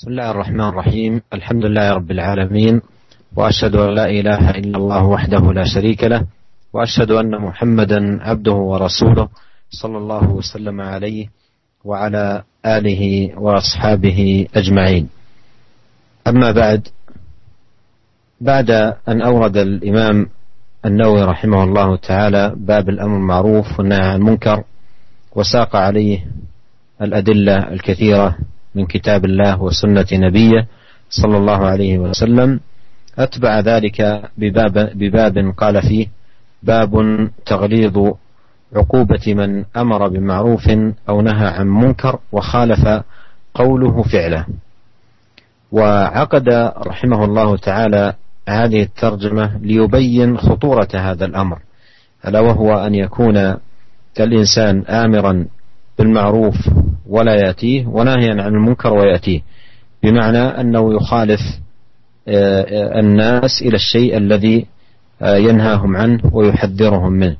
بسم 0.00 0.10
الله 0.10 0.30
الرحمن 0.30 0.60
الرحيم 0.68 1.22
الحمد 1.32 1.64
لله 1.64 1.92
رب 1.92 2.10
العالمين 2.10 2.80
واشهد 3.36 3.74
ان 3.76 3.94
لا 3.94 4.06
اله 4.10 4.50
الا 4.50 4.78
الله 4.78 5.04
وحده 5.04 5.52
لا 5.52 5.64
شريك 5.64 6.04
له 6.04 6.26
واشهد 6.72 7.10
ان 7.10 7.30
محمدا 7.40 8.22
عبده 8.22 8.52
ورسوله 8.52 9.28
صلى 9.70 9.98
الله 9.98 10.30
وسلم 10.30 10.80
عليه 10.80 11.26
وعلى 11.84 12.42
اله 12.66 13.30
واصحابه 13.38 14.46
اجمعين 14.54 15.08
اما 16.26 16.50
بعد 16.50 16.88
بعد 18.40 18.70
ان 19.08 19.22
اورد 19.22 19.56
الامام 19.56 20.26
النووي 20.84 21.22
رحمه 21.22 21.64
الله 21.64 21.96
تعالى 21.96 22.54
باب 22.56 22.88
الامر 22.88 23.16
المعروف 23.16 23.78
والنهي 23.78 24.00
عن 24.08 24.16
المنكر 24.16 24.64
وساق 25.36 25.76
عليه 25.76 26.26
الادله 27.02 27.72
الكثيره 27.72 28.36
من 28.74 28.86
كتاب 28.86 29.24
الله 29.24 29.62
وسنة 29.62 30.06
نبيه 30.12 30.66
صلى 31.10 31.36
الله 31.36 31.66
عليه 31.66 31.98
وسلم 31.98 32.60
أتبع 33.18 33.60
ذلك 33.60 34.30
بباب, 34.38 34.90
بباب 34.94 35.54
قال 35.56 35.82
فيه 35.82 36.06
باب 36.62 36.92
تغليظ 37.46 38.12
عقوبة 38.76 39.34
من 39.34 39.64
أمر 39.76 40.08
بمعروف 40.08 40.70
أو 41.08 41.20
نهى 41.20 41.46
عن 41.46 41.66
منكر 41.66 42.18
وخالف 42.32 43.02
قوله 43.54 44.02
فعله. 44.02 44.46
وعقد 45.72 46.48
رحمه 46.86 47.24
الله 47.24 47.56
تعالى 47.56 48.14
هذه 48.48 48.82
الترجمة 48.82 49.58
ليبين 49.58 50.38
خطورة 50.38 50.88
هذا 50.94 51.24
الأمر 51.24 51.58
ألا 52.26 52.40
وهو 52.40 52.74
أن 52.74 52.94
يكون 52.94 53.56
الإنسان 54.20 54.82
آمرا 54.82 55.46
بالمعروف 55.98 56.54
ولا 57.10 57.34
يأتيه 57.34 57.86
وناهيا 57.86 58.42
عن 58.42 58.54
المنكر 58.54 58.92
ويأتيه. 58.92 59.42
بمعنى 60.02 60.38
أنه 60.38 60.94
يخالف 60.94 61.40
آه، 62.28 62.60
آه، 62.60 63.00
الناس 63.00 63.62
إلى 63.62 63.76
الشيء 63.76 64.16
الذي 64.16 64.66
آه، 65.22 65.36
ينهاهم 65.36 65.96
عنه 65.96 66.20
ويحذرهم 66.32 67.12
منه. 67.12 67.36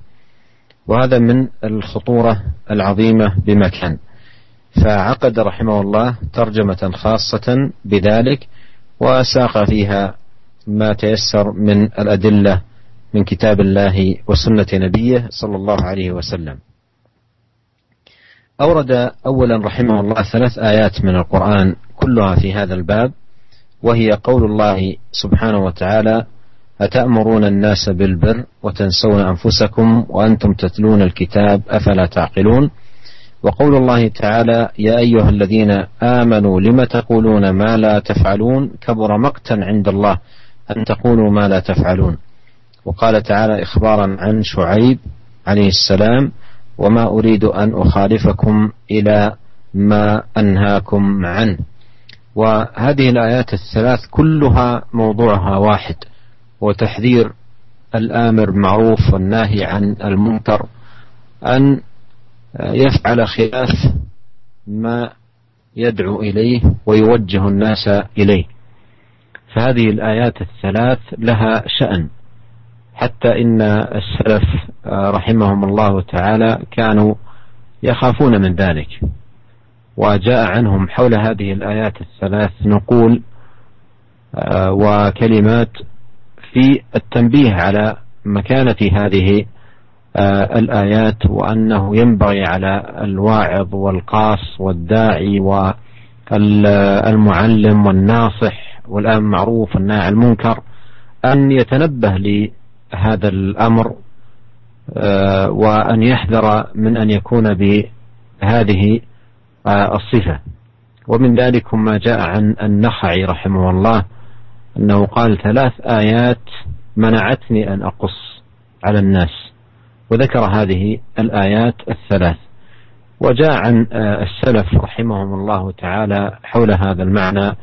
وهذا 0.87 1.19
من 1.19 1.49
الخطورة 1.65 2.43
العظيمة 2.71 3.35
بمكان. 3.47 3.99
فعقد 4.85 5.39
رحمه 5.39 5.81
الله 5.81 6.15
ترجمة 6.33 6.91
خاصة 6.95 7.71
بذلك 7.85 8.49
وساق 9.01 9.65
فيها 9.65 10.15
ما 10.67 10.93
تيسر 10.93 11.53
من 11.53 11.83
الأدلة 11.83 12.63
من 13.15 13.25
كتاب 13.25 13.61
الله 13.61 14.17
وسنة 14.27 14.67
نبيه 14.75 15.27
صلى 15.31 15.57
الله 15.57 15.83
عليه 15.83 16.11
وسلم. 16.11 16.59
أورد 18.61 19.11
أولا 19.27 19.57
رحمه 19.57 20.01
الله 20.01 20.23
ثلاث 20.23 20.59
آيات 20.59 21.05
من 21.05 21.17
القرآن 21.17 21.75
كلها 21.97 22.35
في 22.35 22.55
هذا 22.55 22.75
الباب 22.75 23.13
وهي 23.83 24.11
قول 24.25 24.45
الله 24.45 24.97
سبحانه 25.13 25.59
وتعالى 25.59 26.25
أتأمرون 26.81 27.45
الناس 27.45 27.89
بالبر 27.89 28.45
وتنسون 28.63 29.21
أنفسكم 29.21 30.07
وأنتم 30.09 30.53
تتلون 30.53 31.03
الكتاب 31.03 31.63
أفلا 31.69 32.07
تعقلون؟ 32.07 32.71
وقول 33.43 33.77
الله 33.77 34.09
تعالى 34.09 34.69
يا 34.79 34.99
أيها 34.99 35.29
الذين 35.29 35.71
آمنوا 36.03 36.61
لم 36.61 36.85
تقولون 36.85 37.51
ما 37.51 37.77
لا 37.77 37.99
تفعلون؟ 37.99 38.71
كبر 38.81 39.19
مقتا 39.19 39.55
عند 39.55 39.89
الله 39.89 40.19
أن 40.77 40.85
تقولوا 40.85 41.31
ما 41.31 41.49
لا 41.49 41.61
تفعلون. 41.61 42.17
وقال 42.85 43.23
تعالى 43.23 43.63
إخبارا 43.63 44.17
عن 44.19 44.43
شعيب 44.43 44.99
عليه 45.47 45.69
السلام 45.69 46.33
وما 46.81 47.07
أريد 47.09 47.45
أن 47.45 47.73
أخالفكم 47.75 48.71
إلى 48.91 49.37
ما 49.75 50.23
أنهاكم 50.37 51.27
عنه. 51.27 51.59
وهذه 52.35 53.11
الآيات 53.11 53.53
الثلاث 53.53 54.01
كلها 54.11 54.83
موضوعها 54.93 55.57
واحد 55.57 55.95
وتحذير 56.61 57.33
الآمر 57.95 58.51
بالمعروف 58.51 59.13
والناهي 59.13 59.65
عن 59.65 59.97
المنكر 60.05 60.67
أن 61.47 61.81
يفعل 62.61 63.29
خلاف 63.29 63.71
ما 64.67 65.11
يدعو 65.77 66.23
إليه 66.23 66.61
ويوجه 66.87 67.49
الناس 67.49 67.89
إليه. 68.19 68.45
فهذه 69.55 69.85
الآيات 69.91 70.35
الثلاث 70.41 70.99
لها 71.19 71.65
شأن. 71.67 72.09
حتى 73.01 73.43
إن 73.43 73.63
السلف 73.63 74.45
آه، 74.87 75.11
رحمهم 75.11 75.65
الله 75.65 76.01
تعالى 76.03 76.59
كانوا 76.71 77.15
يخافون 77.83 78.43
من 78.43 78.55
ذلك. 78.55 79.01
وجاء 79.97 80.51
عنهم 80.57 80.89
حول 80.89 81.15
هذه 81.15 81.53
الآيات 81.53 81.95
الثلاث 82.01 82.51
نقول 82.65 83.23
آه، 84.35 84.73
وكلمات 84.73 85.71
في 86.53 86.83
التنبيه 86.97 87.53
على 87.53 87.97
مكانة 88.25 88.77
هذه 88.93 89.45
آه، 90.17 90.59
الآيات 90.59 91.27
وأنه 91.27 91.97
ينبغي 91.97 92.45
على 92.45 92.95
الواعظ 93.05 93.75
والقاص 93.75 94.61
والداعي 94.61 95.41
والمعلم 96.31 97.87
والناصح 97.87 98.81
والآن 98.89 99.23
معروف 99.23 99.77
والناهي 99.77 100.07
عن 100.07 100.13
المنكر 100.13 100.61
أن 101.25 101.51
يتنبه 101.53 102.17
هذا 102.95 103.29
الأمر 103.29 103.95
آه، 104.97 105.51
وأن 105.51 106.03
يحذر 106.03 106.67
من 106.75 106.97
أن 106.97 107.11
يكون 107.11 107.55
بهذه 107.55 109.01
آه، 109.67 109.97
الصفة. 109.97 110.41
ومن 111.09 111.35
ذلك 111.41 111.75
ما 111.75 111.99
جاء 111.99 112.21
عن 112.21 112.57
النخعي 112.63 113.25
رحمه 113.25 113.71
الله 113.71 114.05
أنه 114.77 115.07
قال 115.07 115.43
ثلاث 115.43 115.73
آيات 115.81 116.41
منعتني 116.97 117.75
أن 117.75 117.83
أقص 117.83 118.43
على 118.85 118.99
الناس. 118.99 119.53
وذكر 120.11 120.41
هذه 120.41 120.99
الآيات 121.19 121.75
الثلاث. 121.89 122.37
وجاء 123.21 123.53
عن 123.67 123.87
آه، 123.93 124.23
السلف 124.23 124.75
رحمهم 124.75 125.35
الله 125.35 125.73
تعالى 125.73 126.39
حول 126.43 126.71
هذا 126.73 127.03
المعنى 127.03 127.57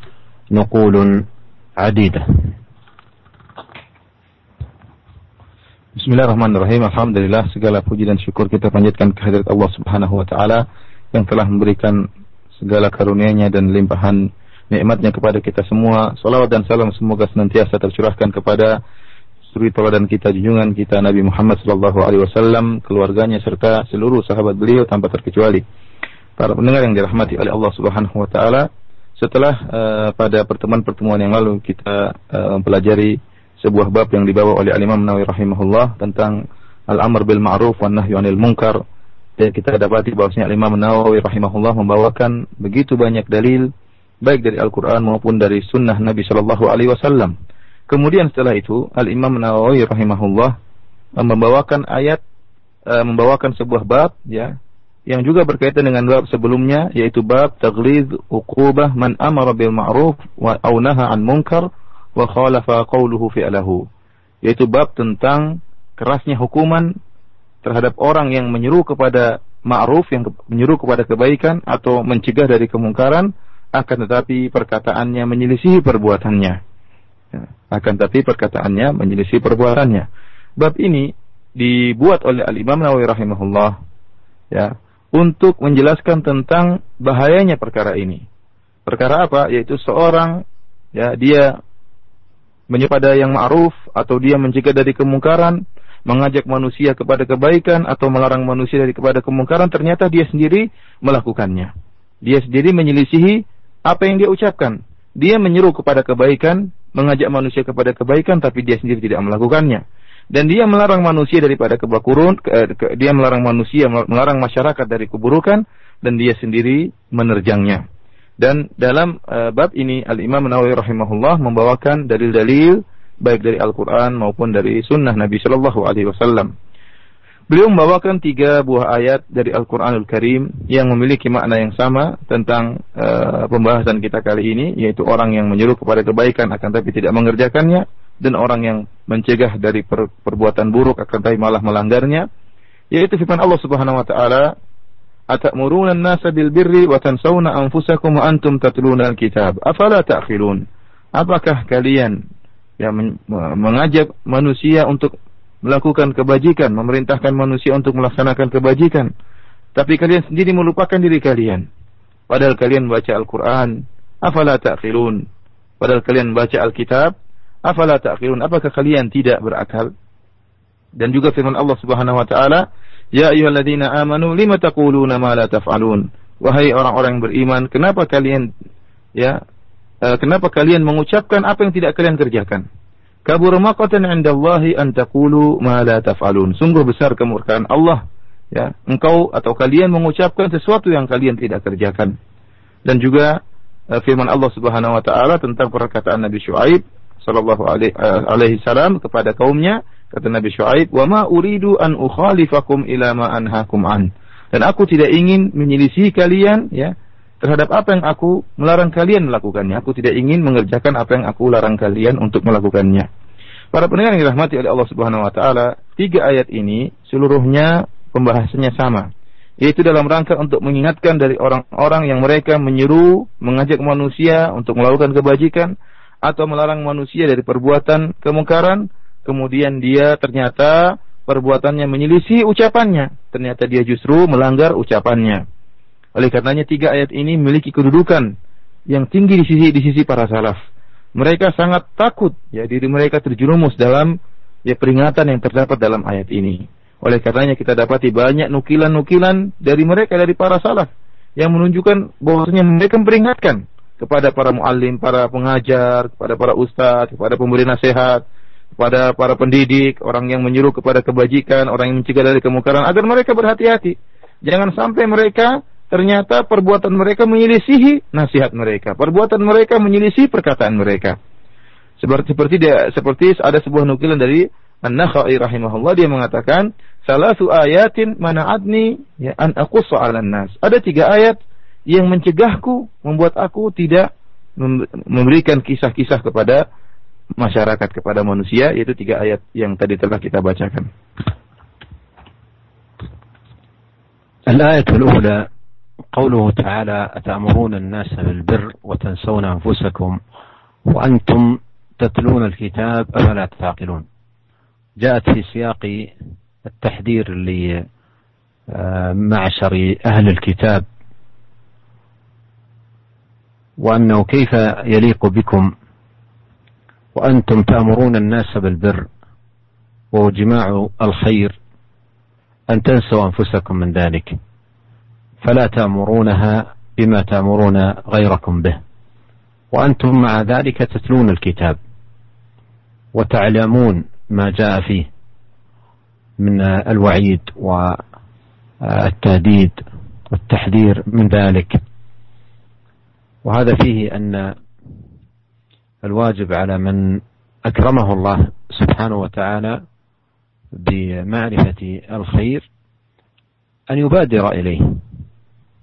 نقول 0.52 1.26
عديدة. 1.78 2.26
Bismillahirrahmanirrahim. 5.98 6.86
Alhamdulillah 6.94 7.50
segala 7.58 7.82
puji 7.82 8.06
dan 8.06 8.22
syukur 8.22 8.46
kita 8.46 8.70
panjatkan 8.70 9.18
kehadirat 9.18 9.50
Allah 9.50 9.66
Subhanahu 9.74 10.22
wa 10.22 10.30
taala 10.30 10.70
yang 11.10 11.26
telah 11.26 11.50
memberikan 11.50 12.06
segala 12.62 12.94
karunia-Nya 12.94 13.50
dan 13.50 13.74
limpahan 13.74 14.30
nikmatnya 14.70 15.10
kepada 15.10 15.42
kita 15.42 15.66
semua. 15.66 16.14
Salawat 16.22 16.54
dan 16.54 16.70
salam 16.70 16.94
semoga 16.94 17.26
senantiasa 17.34 17.82
tercurahkan 17.82 18.30
kepada 18.30 18.86
suri 19.50 19.74
tauladan 19.74 20.06
kita 20.06 20.30
junjungan 20.30 20.78
kita 20.78 21.02
Nabi 21.02 21.26
Muhammad 21.26 21.66
sallallahu 21.66 21.98
alaihi 22.06 22.30
wasallam, 22.30 22.78
keluarganya 22.86 23.42
serta 23.42 23.90
seluruh 23.90 24.22
sahabat 24.22 24.54
beliau 24.54 24.86
tanpa 24.86 25.10
terkecuali. 25.10 25.66
Para 26.38 26.54
pendengar 26.54 26.86
yang 26.86 26.94
dirahmati 26.94 27.42
oleh 27.42 27.50
Allah 27.50 27.74
Subhanahu 27.74 28.22
wa 28.22 28.30
taala, 28.30 28.70
setelah 29.18 29.54
uh, 29.66 30.10
pada 30.14 30.46
pertemuan-pertemuan 30.46 31.18
yang 31.18 31.34
lalu 31.34 31.58
kita 31.58 32.14
uh, 32.30 32.62
mempelajari 32.62 33.18
sebuah 33.62 33.90
bab 33.90 34.14
yang 34.14 34.26
dibawa 34.28 34.62
oleh 34.62 34.74
Al-Imam 34.74 35.02
Nawawi 35.02 35.26
rahimahullah 35.26 35.98
tentang 35.98 36.46
al-amr 36.86 37.26
bil 37.26 37.42
ma'ruf 37.42 37.78
wan 37.82 37.98
nahyu 37.98 38.18
'anil 38.18 38.38
munkar. 38.38 38.86
Dan 39.38 39.54
kita 39.54 39.78
dapati 39.78 40.14
bahwasanya 40.14 40.50
Al-Imam 40.50 40.78
Nawawi 40.78 41.22
rahimahullah 41.22 41.74
membawakan 41.78 42.50
begitu 42.58 42.98
banyak 42.98 43.30
dalil 43.30 43.70
baik 44.18 44.42
dari 44.42 44.58
Al-Qur'an 44.58 45.02
maupun 45.06 45.38
dari 45.38 45.62
sunnah 45.62 45.98
Nabi 45.98 46.26
sallallahu 46.26 46.66
alaihi 46.70 46.90
wasallam. 46.90 47.38
Kemudian 47.86 48.34
setelah 48.34 48.58
itu 48.58 48.90
Al-Imam 48.94 49.38
Nawawi 49.38 49.86
rahimahullah 49.86 50.58
membawakan 51.14 51.86
ayat 51.88 52.22
uh, 52.86 53.04
membawakan 53.06 53.56
sebuah 53.56 53.84
bab 53.88 54.12
ya 54.28 54.60
yang 55.08 55.24
juga 55.24 55.48
berkaitan 55.48 55.88
dengan 55.88 56.04
bab 56.04 56.28
sebelumnya 56.28 56.92
yaitu 56.92 57.24
bab 57.24 57.56
taglid 57.64 58.12
uqubah 58.28 58.92
man 58.92 59.16
amara 59.24 59.56
bil 59.56 59.72
ma'ruf 59.72 60.20
wa 60.36 60.60
au 60.60 60.84
naha 60.84 61.08
an 61.16 61.24
munkar 61.24 61.72
wa 62.18 62.26
khalafa 62.26 62.90
qawluhu 62.90 63.30
fi'lahu. 63.30 63.86
Yaitu 64.42 64.66
bab 64.66 64.98
tentang 64.98 65.62
kerasnya 65.94 66.38
hukuman 66.42 66.98
terhadap 67.62 67.98
orang 68.02 68.34
yang 68.34 68.50
menyeru 68.50 68.82
kepada 68.82 69.46
ma'ruf 69.62 70.10
yang 70.10 70.26
menyeru 70.50 70.82
kepada 70.82 71.06
kebaikan 71.06 71.62
atau 71.66 72.02
mencegah 72.02 72.50
dari 72.50 72.66
kemungkaran 72.66 73.38
akan 73.70 73.98
tetapi 74.08 74.50
perkataannya 74.50 75.24
menyelisihi 75.28 75.84
perbuatannya. 75.84 76.54
Ya, 77.28 77.44
akan 77.70 77.94
tetapi 78.00 78.24
perkataannya 78.24 78.96
menyelisihi 78.96 79.44
perbuatannya. 79.44 80.04
Bab 80.56 80.74
ini 80.80 81.12
dibuat 81.52 82.24
oleh 82.24 82.46
al-Imam 82.46 82.80
Nawawi 82.80 83.06
rahimahullah 83.10 83.72
ya 84.54 84.80
untuk 85.12 85.60
menjelaskan 85.60 86.24
tentang 86.24 86.86
bahayanya 87.02 87.60
perkara 87.60 87.98
ini. 88.00 88.24
Perkara 88.88 89.28
apa? 89.28 89.52
Yaitu 89.52 89.76
seorang 89.84 90.48
ya 90.96 91.20
dia 91.20 91.60
menyepada 92.68 93.16
yang 93.16 93.34
ma'ruf 93.34 93.74
atau 93.96 94.20
dia 94.20 94.36
mencegah 94.36 94.76
dari 94.76 94.92
kemungkaran, 94.92 95.64
mengajak 96.08 96.48
manusia 96.48 96.96
kepada 96.96 97.28
kebaikan 97.28 97.84
atau 97.84 98.08
melarang 98.08 98.48
manusia 98.48 98.80
dari 98.80 98.96
kepada 98.96 99.20
kemungkaran, 99.20 99.68
ternyata 99.68 100.08
dia 100.08 100.28
sendiri 100.28 100.72
melakukannya. 101.04 101.76
Dia 102.24 102.40
sendiri 102.44 102.72
menyelisihi 102.72 103.44
apa 103.84 104.04
yang 104.08 104.20
dia 104.20 104.30
ucapkan. 104.32 104.84
dia 105.18 105.42
menyeru 105.42 105.74
kepada 105.74 106.06
kebaikan, 106.06 106.70
mengajak 106.94 107.26
manusia 107.34 107.66
kepada 107.66 107.90
kebaikan 107.98 108.38
tapi 108.38 108.62
dia 108.62 108.78
sendiri 108.78 109.02
tidak 109.02 109.26
melakukannya. 109.26 109.90
Dan 110.30 110.46
dia 110.46 110.70
melarang 110.70 111.02
manusia 111.02 111.42
daripada 111.42 111.80
kebakurun, 111.80 112.38
ke, 112.38 112.78
dia 113.00 113.16
melarang 113.18 113.42
manusia, 113.42 113.90
melarang 113.90 114.38
masyarakat 114.38 114.86
dari 114.86 115.10
keburukan 115.10 115.66
dan 116.06 116.14
dia 116.22 116.38
sendiri 116.38 116.94
menerjangnya. 117.10 117.90
Dan 118.38 118.70
dalam 118.78 119.18
uh, 119.26 119.50
bab 119.50 119.74
ini 119.74 120.06
Al-Imam 120.06 120.46
Nawawi 120.46 120.78
rahimahullah 120.78 121.42
membawakan 121.42 122.06
dalil-dalil 122.06 122.86
baik 123.18 123.42
dari 123.42 123.58
Al-Qur'an 123.58 124.14
maupun 124.14 124.54
dari 124.54 124.86
sunnah 124.86 125.18
Nabi 125.18 125.42
Shallallahu 125.42 125.90
alaihi 125.90 126.06
wasallam. 126.06 126.54
Beliau 127.48 127.72
membawakan 127.72 128.20
tiga 128.20 128.60
buah 128.60 128.92
ayat 129.00 129.24
dari 129.32 129.56
Al-Quranul 129.56 130.04
Karim 130.04 130.52
yang 130.68 130.92
memiliki 130.92 131.32
makna 131.32 131.56
yang 131.56 131.72
sama 131.80 132.20
tentang 132.28 132.84
uh, 132.92 133.48
pembahasan 133.48 134.04
kita 134.04 134.20
kali 134.20 134.52
ini, 134.52 134.76
yaitu 134.76 135.08
orang 135.08 135.32
yang 135.32 135.48
menyuruh 135.48 135.80
kepada 135.80 136.04
kebaikan 136.04 136.52
akan 136.52 136.70
tapi 136.76 136.92
tidak 136.92 137.16
mengerjakannya, 137.16 137.88
dan 138.20 138.34
orang 138.36 138.62
yang 138.68 138.78
mencegah 139.08 139.56
dari 139.64 139.88
per 139.88 140.12
perbuatan 140.12 140.76
buruk 140.76 141.00
akan 141.00 141.20
tapi 141.24 141.40
malah 141.40 141.64
melanggarnya, 141.64 142.28
yaitu 142.92 143.16
firman 143.16 143.40
Allah 143.40 143.60
Subhanahu 143.64 144.04
Wa 144.04 144.06
Taala, 144.12 144.44
"Atamuruna 145.28 145.92
an-nasa 145.92 146.32
bil 146.32 146.50
birri 146.50 146.88
wa 146.88 146.98
tansawna 147.04 147.52
anfusakum 147.60 148.16
wa 148.16 148.24
antum 148.26 148.58
tatluna 148.64 149.12
al-kitab, 149.12 149.60
afala 149.60 150.02
ta'qilun?" 150.02 150.66
Apakah 151.12 151.68
kalian 151.68 152.28
yang 152.78 153.20
mengajak 153.58 154.14
manusia 154.22 154.86
untuk 154.86 155.18
melakukan 155.66 156.14
kebajikan, 156.14 156.70
memerintahkan 156.74 157.34
manusia 157.34 157.74
untuk 157.74 157.98
melaksanakan 157.98 158.54
kebajikan. 158.54 159.18
Tapi 159.74 159.98
kalian 159.98 160.26
sendiri 160.30 160.54
melupakan 160.54 160.98
diri 160.98 161.18
kalian. 161.18 161.70
Padahal 162.30 162.54
kalian 162.58 162.86
baca 162.86 163.12
Al-Quran, 163.18 163.86
afala 164.22 164.62
ta'qilun. 164.62 165.26
Padahal 165.78 166.02
kalian 166.06 166.34
baca 166.34 166.58
Alkitab, 166.62 167.18
afala 167.62 167.98
ta'qilun. 167.98 168.42
Apakah 168.46 168.70
kalian 168.70 169.10
tidak 169.10 169.42
berakal? 169.42 169.94
Dan 170.94 171.14
juga 171.14 171.34
firman 171.34 171.58
Allah 171.58 171.78
Subhanahu 171.82 172.18
wa 172.18 172.26
taala, 172.26 172.74
"Ya 173.14 173.32
ayyuhalladzina 173.32 173.92
amanu 174.04 174.36
lima 174.36 174.60
taquluna 174.60 175.20
ma 175.22 175.36
la 175.36 175.48
taf'alun?" 175.48 176.12
Wahai 176.38 176.70
orang-orang 176.70 177.18
beriman, 177.18 177.66
kenapa 177.66 178.06
kalian 178.06 178.54
ya 179.18 179.42
uh, 180.06 180.16
kenapa 180.22 180.54
kalian 180.54 180.86
mengucapkan 180.86 181.42
apa 181.42 181.66
yang 181.66 181.74
tidak 181.74 181.98
kalian 181.98 182.14
kerjakan? 182.14 182.70
Kabur 183.26 183.58
maqatan 183.58 184.06
'indallahi 184.06 184.78
an 184.78 184.94
taqulu 184.94 185.58
ma 185.60 185.82
la 185.82 186.00
taf'alun. 186.00 186.54
Sungguh 186.56 186.86
besar 186.86 187.18
kemurkaan 187.18 187.66
Allah 187.68 188.06
ya, 188.54 188.78
engkau 188.88 189.34
atau 189.34 189.52
kalian 189.58 189.92
mengucapkan 189.92 190.48
sesuatu 190.54 190.88
yang 190.94 191.10
kalian 191.10 191.36
tidak 191.36 191.66
kerjakan. 191.66 192.16
Dan 192.86 193.02
juga 193.02 193.44
uh, 193.90 194.00
firman 194.06 194.30
Allah 194.30 194.54
Subhanahu 194.54 194.96
wa 194.96 195.04
taala 195.04 195.42
tentang 195.42 195.74
perkataan 195.74 196.24
Nabi 196.24 196.40
Syuaib 196.40 196.86
sallallahu 197.26 197.68
alaihi, 197.68 197.92
uh, 197.98 198.30
alaihi 198.32 198.64
salam 198.64 199.04
kepada 199.04 199.36
kaumnya, 199.36 199.84
kata 200.12 200.28
Nabi 200.32 200.50
Syuaib, 200.54 200.92
"Wa 200.94 201.06
ma 201.06 201.22
uridu 201.28 201.76
an 201.80 201.96
ukhalifakum 201.96 202.88
ila 202.88 203.14
ma 203.14 203.28
anhaakum 203.34 203.84
an." 203.88 204.12
Dan 204.48 204.64
aku 204.64 204.88
tidak 204.88 205.12
ingin 205.12 205.52
menyelisih 205.52 206.16
kalian 206.16 206.72
ya 206.72 206.96
terhadap 207.44 207.70
apa 207.70 208.00
yang 208.00 208.04
aku 208.08 208.48
melarang 208.58 208.90
kalian 208.90 209.28
melakukannya. 209.28 209.78
Aku 209.84 209.92
tidak 209.94 210.16
ingin 210.16 210.42
mengerjakan 210.42 210.98
apa 210.98 211.12
yang 211.20 211.26
aku 211.28 211.52
larang 211.52 211.76
kalian 211.76 212.18
untuk 212.18 212.48
melakukannya. 212.48 213.12
Para 213.68 213.92
pendengar 213.92 214.16
yang 214.16 214.24
dirahmati 214.24 214.56
oleh 214.56 214.70
Allah 214.72 214.88
Subhanahu 214.88 215.28
wa 215.28 215.32
taala, 215.36 215.76
tiga 216.00 216.24
ayat 216.24 216.48
ini 216.48 216.96
seluruhnya 217.12 217.92
pembahasannya 218.16 218.72
sama, 218.80 219.12
yaitu 219.60 219.84
dalam 219.84 220.08
rangka 220.08 220.40
untuk 220.40 220.64
mengingatkan 220.64 221.20
dari 221.20 221.36
orang-orang 221.36 222.08
yang 222.08 222.24
mereka 222.24 222.56
menyeru, 222.56 223.28
mengajak 223.44 223.84
manusia 223.84 224.56
untuk 224.56 224.80
melakukan 224.80 225.12
kebajikan 225.12 225.76
atau 226.24 226.48
melarang 226.48 226.82
manusia 226.88 227.28
dari 227.28 227.44
perbuatan 227.44 228.16
kemungkaran, 228.24 228.88
kemudian 229.28 229.84
dia 229.84 230.16
ternyata 230.16 230.96
perbuatannya 231.28 231.84
menyelisih 231.84 232.48
ucapannya, 232.48 233.12
ternyata 233.36 233.68
dia 233.68 233.84
justru 233.84 234.24
melanggar 234.32 234.72
ucapannya. 234.80 235.44
Oleh 236.16 236.32
karenanya 236.32 236.64
tiga 236.64 236.96
ayat 236.96 237.12
ini 237.12 237.36
memiliki 237.36 237.76
kedudukan 237.76 238.40
yang 238.88 239.06
tinggi 239.12 239.44
di 239.44 239.46
sisi 239.46 239.68
di 239.76 239.82
sisi 239.84 240.02
para 240.08 240.26
salaf. 240.32 240.56
Mereka 241.12 241.52
sangat 241.60 241.92
takut 242.00 242.32
ya 242.56 242.64
diri 242.64 242.88
mereka 242.88 243.20
terjerumus 243.20 243.76
dalam 243.76 244.16
ya 244.64 244.80
peringatan 244.80 245.36
yang 245.36 245.44
terdapat 245.44 245.76
dalam 245.76 246.08
ayat 246.08 246.32
ini. 246.32 246.72
Oleh 247.04 247.22
karenanya 247.22 247.54
kita 247.54 247.78
dapati 247.78 248.10
banyak 248.10 248.50
nukilan-nukilan 248.50 249.60
dari 249.60 249.84
mereka 249.86 250.18
dari 250.18 250.34
para 250.34 250.58
salaf 250.64 250.90
yang 251.38 251.54
menunjukkan 251.54 252.18
bahwasanya 252.18 252.66
mereka 252.66 252.98
memperingatkan 252.98 253.70
kepada 254.02 254.34
para 254.34 254.50
muallim, 254.54 254.98
para 254.98 255.30
pengajar, 255.30 256.10
kepada 256.14 256.34
para 256.34 256.54
ustadz, 256.58 257.14
kepada 257.14 257.38
pemberi 257.38 257.66
nasihat, 257.66 258.26
kepada 258.78 259.18
para 259.18 259.34
pendidik, 259.34 260.06
orang 260.06 260.30
yang 260.30 260.46
menyuruh 260.46 260.70
kepada 260.70 261.02
kebajikan, 261.02 261.66
orang 261.66 261.90
yang 261.90 261.98
mencegah 262.06 262.22
dari 262.22 262.46
kemungkaran 262.46 262.86
agar 262.86 263.02
mereka 263.10 263.34
berhati-hati. 263.34 263.98
Jangan 264.46 264.70
sampai 264.78 265.10
mereka 265.10 265.66
ternyata 265.90 266.46
perbuatan 266.46 266.94
mereka 266.94 267.26
menyelisihi 267.26 268.14
nasihat 268.14 268.54
mereka. 268.54 268.94
Perbuatan 268.94 269.42
mereka 269.42 269.82
menyelisihi 269.82 270.30
perkataan 270.30 270.78
mereka. 270.78 271.18
Seperti 271.98 272.38
seperti 272.38 272.56
dia 272.62 272.94
seperti 272.94 273.34
ada 273.42 273.58
sebuah 273.58 273.82
nukilan 273.82 274.22
dari 274.22 274.46
An-Nakhai 274.86 275.34
rahimahullah 275.42 275.98
dia 275.98 276.06
mengatakan 276.06 276.78
salasu 277.02 277.50
ayatin 277.50 278.14
mana'atni 278.22 279.02
ya 279.18 279.34
an 279.42 279.58
aqussa 279.58 279.98
'alan 279.98 280.30
nas. 280.30 280.54
Ada 280.62 280.86
tiga 280.86 281.10
ayat 281.10 281.42
yang 281.82 282.06
mencegahku 282.14 282.86
membuat 283.02 283.34
aku 283.42 283.74
tidak 283.74 284.14
memberikan 285.10 285.66
kisah-kisah 285.66 286.22
kepada 286.22 286.70
masyarakat 287.36 287.90
kepada 287.92 288.24
manusia 288.24 288.72
yaitu 288.72 288.96
tiga 288.96 289.20
ayat 289.20 289.44
yang 289.52 289.76
tadi 289.76 290.00
telah 290.00 290.22
kita 290.22 290.40
bacakan. 290.40 290.88
الآية 294.48 294.86
الأولى 294.90 295.48
قوله 296.12 296.52
تعالى 296.52 297.10
أتأمرون 297.14 297.74
الناس 297.74 298.14
بالبر 298.14 298.74
وتنسون 298.84 299.46
أنفسكم 299.46 300.20
وأنتم 300.86 301.60
تتلون 302.00 302.46
الكتاب 302.46 303.16
أفلا 303.16 303.46
تعقلون 303.60 304.06
جاءت 304.98 305.30
في 305.30 305.44
سياق 305.44 306.08
التحذير 306.66 307.34
لمعشر 308.68 309.96
أهل 310.06 310.28
الكتاب 310.28 310.84
وأنه 313.78 314.24
كيف 314.24 314.54
يليق 314.84 315.26
بكم 315.26 315.72
وأنتم 317.18 317.62
تأمرون 317.64 318.16
الناس 318.16 318.58
بالبر 318.58 319.08
وجماع 320.12 320.88
الخير 321.02 321.60
أن 322.70 322.82
تنسوا 322.82 323.26
أنفسكم 323.26 323.76
من 323.76 323.92
ذلك 323.92 324.38
فلا 325.48 325.68
تأمرونها 325.68 326.74
بما 326.98 327.22
تأمرون 327.22 327.78
غيركم 327.92 328.62
به 328.62 328.80
وأنتم 329.72 330.22
مع 330.22 330.42
ذلك 330.42 330.78
تتلون 330.78 331.30
الكتاب 331.30 331.78
وتعلمون 333.14 334.06
ما 334.30 334.50
جاء 334.50 334.82
فيه 334.82 335.10
من 336.40 336.62
الوعيد 336.62 337.42
والتهديد 338.82 339.72
والتحذير 340.32 341.04
من 341.08 341.28
ذلك. 341.28 341.82
وهذا 343.44 343.76
فيه 343.76 344.16
أن 344.16 344.56
الواجب 346.04 346.54
على 346.54 346.78
من 346.78 347.22
أكرمه 347.66 348.14
الله 348.14 348.48
سبحانه 348.72 349.16
وتعالى 349.16 349.82
بمعرفة 350.74 352.02
الخير 352.12 352.70
أن 353.92 353.98
يبادر 353.98 354.52
إليه 354.52 354.94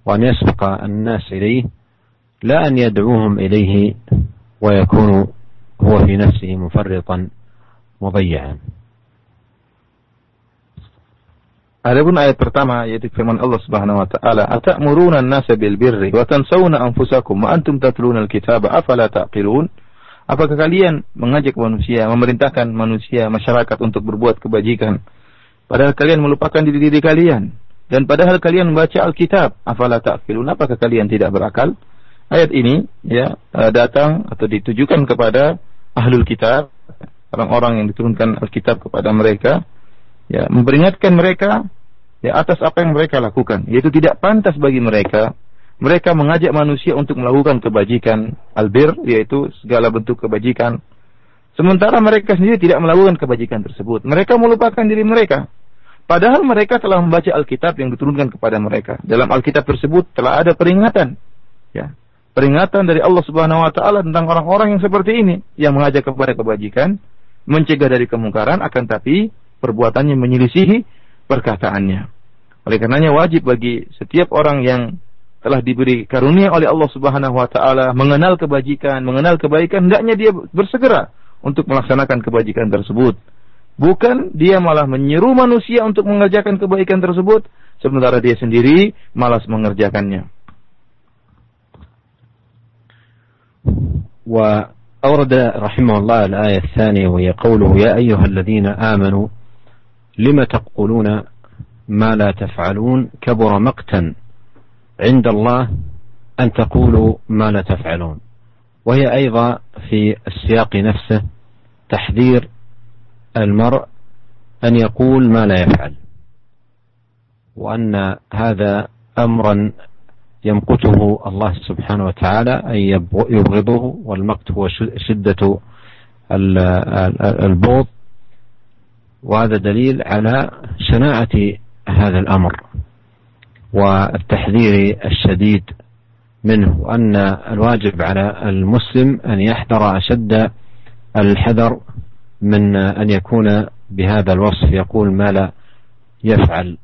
وأن 0.05 0.23
يسبق 0.23 0.63
الناس 0.83 1.31
إليه 1.31 1.63
لا 2.43 2.67
أن 2.67 2.77
يدعوهم 2.77 3.39
إليه 3.39 3.93
ويكون 4.61 5.27
هو 5.81 6.05
في 6.05 6.17
نفسه 6.17 6.55
مفرطا 6.55 7.27
مضيعا 8.01 8.57
Adapun 11.85 12.17
ayat 12.17 12.33
pertama 12.41 12.89
yaitu 12.89 13.13
firman 13.13 13.37
Allah 13.37 13.61
Subhanahu 13.61 14.01
wa 14.01 14.09
taala, 14.09 14.49
"Atamuruna 14.49 15.21
an-nasa 15.21 15.53
bil 15.53 15.77
birri 15.77 16.09
wa 16.09 16.25
tansawna 16.25 16.81
anfusakum 16.81 17.37
wa 17.45 17.53
antum 17.53 17.77
tatluna 17.77 18.25
al-kitaba 18.25 18.73
afala 18.73 19.05
taqilun?" 19.05 19.69
Apakah 20.25 20.57
kalian 20.57 21.05
mengajak 21.13 21.53
manusia, 21.53 22.09
memerintahkan 22.09 22.65
manusia, 22.73 23.29
masyarakat 23.29 23.77
untuk 23.77 24.01
berbuat 24.09 24.41
kebajikan 24.41 25.05
padahal 25.69 25.93
kalian 25.93 26.21
melupakan 26.21 26.61
diri 26.61 26.77
diri 26.77 26.97
kalian 27.01 27.53
dan 27.85 28.09
padahal 28.09 28.41
kalian 28.41 28.73
membaca 28.73 28.97
Alkitab, 29.05 29.61
afala 29.61 30.01
ta'qilun? 30.01 30.49
Apakah 30.49 30.81
kalian 30.81 31.05
tidak 31.05 31.29
berakal? 31.29 31.77
Ayat 32.25 32.49
ini 32.49 32.89
ya 33.05 33.37
eh, 33.37 33.69
datang 33.69 34.25
atau 34.25 34.49
ditujukan 34.49 35.05
kepada 35.05 35.61
ahlul 35.93 36.25
kitab, 36.25 36.73
orang-orang 37.29 37.81
yang 37.81 37.87
diturunkan 37.93 38.41
Alkitab 38.41 38.81
kepada 38.81 39.13
mereka, 39.13 39.61
ya 40.25 40.49
memperingatkan 40.49 41.13
mereka 41.13 41.69
ya 42.25 42.33
atas 42.41 42.57
apa 42.65 42.81
yang 42.81 42.97
mereka 42.97 43.21
lakukan, 43.21 43.69
yaitu 43.69 43.93
tidak 43.93 44.17
pantas 44.17 44.57
bagi 44.57 44.81
mereka 44.81 45.37
Mereka 45.75 46.15
mengajak 46.15 46.55
manusia 46.55 46.95
untuk 46.95 47.19
melakukan 47.19 47.59
kebajikan 47.59 48.39
albir, 48.55 48.95
yaitu 49.03 49.51
segala 49.59 49.91
bentuk 49.91 50.23
kebajikan. 50.23 50.79
Sementara 51.55 51.99
mereka 51.99 52.35
sendiri 52.35 52.59
tidak 52.59 52.79
melakukan 52.79 53.19
kebajikan 53.19 53.63
tersebut. 53.63 54.03
Mereka 54.07 54.39
melupakan 54.39 54.83
diri 54.83 55.03
mereka. 55.03 55.51
Padahal 56.05 56.45
mereka 56.45 56.77
telah 56.77 57.01
membaca 57.01 57.33
Alkitab 57.33 57.81
yang 57.81 57.89
diturunkan 57.89 58.29
kepada 58.29 58.61
mereka. 58.61 59.01
Dalam 59.01 59.31
Alkitab 59.31 59.65
tersebut 59.65 60.05
telah 60.13 60.43
ada 60.43 60.53
peringatan. 60.53 61.17
Ya, 61.73 61.97
peringatan 62.37 62.85
dari 62.85 63.01
Allah 63.01 63.23
Subhanahu 63.25 63.63
wa 63.65 63.71
taala 63.73 63.99
tentang 64.05 64.29
orang-orang 64.29 64.77
yang 64.77 64.81
seperti 64.83 65.11
ini 65.17 65.35
yang 65.57 65.73
mengajak 65.73 66.05
kepada 66.05 66.37
kebajikan, 66.37 67.01
mencegah 67.47 67.89
dari 67.89 68.05
kemungkaran 68.05 68.61
akan 68.61 68.83
tapi 68.85 69.33
perbuatannya 69.63 70.13
menyelisihi 70.13 70.77
perkataannya. 71.25 72.01
Oleh 72.69 72.77
karenanya 72.77 73.15
wajib 73.15 73.47
bagi 73.47 73.87
setiap 73.97 74.29
orang 74.35 74.61
yang 74.61 74.81
telah 75.44 75.64
diberi 75.64 76.04
karunia 76.04 76.52
oleh 76.52 76.68
Allah 76.68 76.88
Subhanahu 76.92 77.34
wa 77.34 77.48
taala 77.48 77.96
mengenal 77.96 78.36
kebajikan, 78.36 79.00
mengenal 79.00 79.40
kebaikan, 79.40 79.88
hendaknya 79.88 80.14
dia 80.16 80.30
bersegera 80.32 81.08
untuk 81.40 81.64
melaksanakan 81.64 82.20
kebajikan 82.20 82.68
tersebut. 82.68 83.16
Bukan 83.80 84.36
dia 84.36 84.60
malah 84.60 84.84
menyeru 84.84 85.32
manusia 85.32 85.80
untuk 85.88 86.04
mengerjakan 86.04 86.60
kebaikan 86.60 87.00
tersebut, 87.00 87.48
sementara 87.80 88.20
dia 88.20 88.36
sendiri 88.36 88.92
malas 89.16 89.44
mengerjakannya. 89.48 90.28
وأورد 94.30 95.34
رحمه 95.56 95.98
الله 95.98 96.24
الآية 96.24 96.58
الثانية 96.64 97.08
وهي 97.08 97.30
قوله 97.30 97.76
يا 97.76 97.96
أيها 97.96 98.24
الذين 98.24 98.66
آمنوا 98.66 99.28
لم 100.18 100.44
تقولون 100.44 101.22
ما 101.88 102.10
لا 102.16 102.30
تفعلون 102.30 103.10
كبر 103.20 103.58
مقتا 103.58 104.14
عند 104.99 105.27
الله 105.27 105.69
أن 106.39 106.51
تقولوا 106.53 107.15
ما 107.29 107.51
لا 107.51 107.61
تفعلون. 107.61 108.19
وهي 108.85 109.13
أيضا 109.13 109.59
في 109.89 110.15
السياق 110.27 110.75
نفسه 110.75 111.23
تحذير 111.89 112.49
المرء 113.37 113.85
أن 114.63 114.75
يقول 114.75 115.29
ما 115.29 115.45
لا 115.45 115.61
يفعل. 115.61 115.93
وأن 117.55 118.15
هذا 118.33 118.87
أمرا 119.19 119.71
يمقته 120.45 121.19
الله 121.27 121.53
سبحانه 121.53 122.05
وتعالى 122.05 122.51
أن 122.51 122.75
يبغضه 123.29 123.95
والمقت 124.03 124.51
هو 124.51 124.67
شدة 124.97 125.59
البغض. 127.21 127.87
وهذا 129.23 129.57
دليل 129.57 130.01
على 130.05 130.51
شناعة 130.79 131.53
هذا 131.89 132.19
الأمر. 132.19 132.63
والتحذير 133.75 134.99
الشديد 135.05 135.63
منه 136.43 136.79
وأن 136.79 137.15
الواجب 137.51 138.01
على 138.01 138.49
المسلم 138.49 139.19
أن 139.25 139.39
يحذر 139.41 139.97
أشد 139.97 140.51
الحذر 141.17 141.79
من 142.41 142.75
أن 142.75 143.09
يكون 143.09 143.65
بهذا 143.89 144.33
الوصف 144.33 144.69
يقول 144.71 145.13
ما 145.13 145.29
لا 145.31 145.51
يفعل 146.23 146.77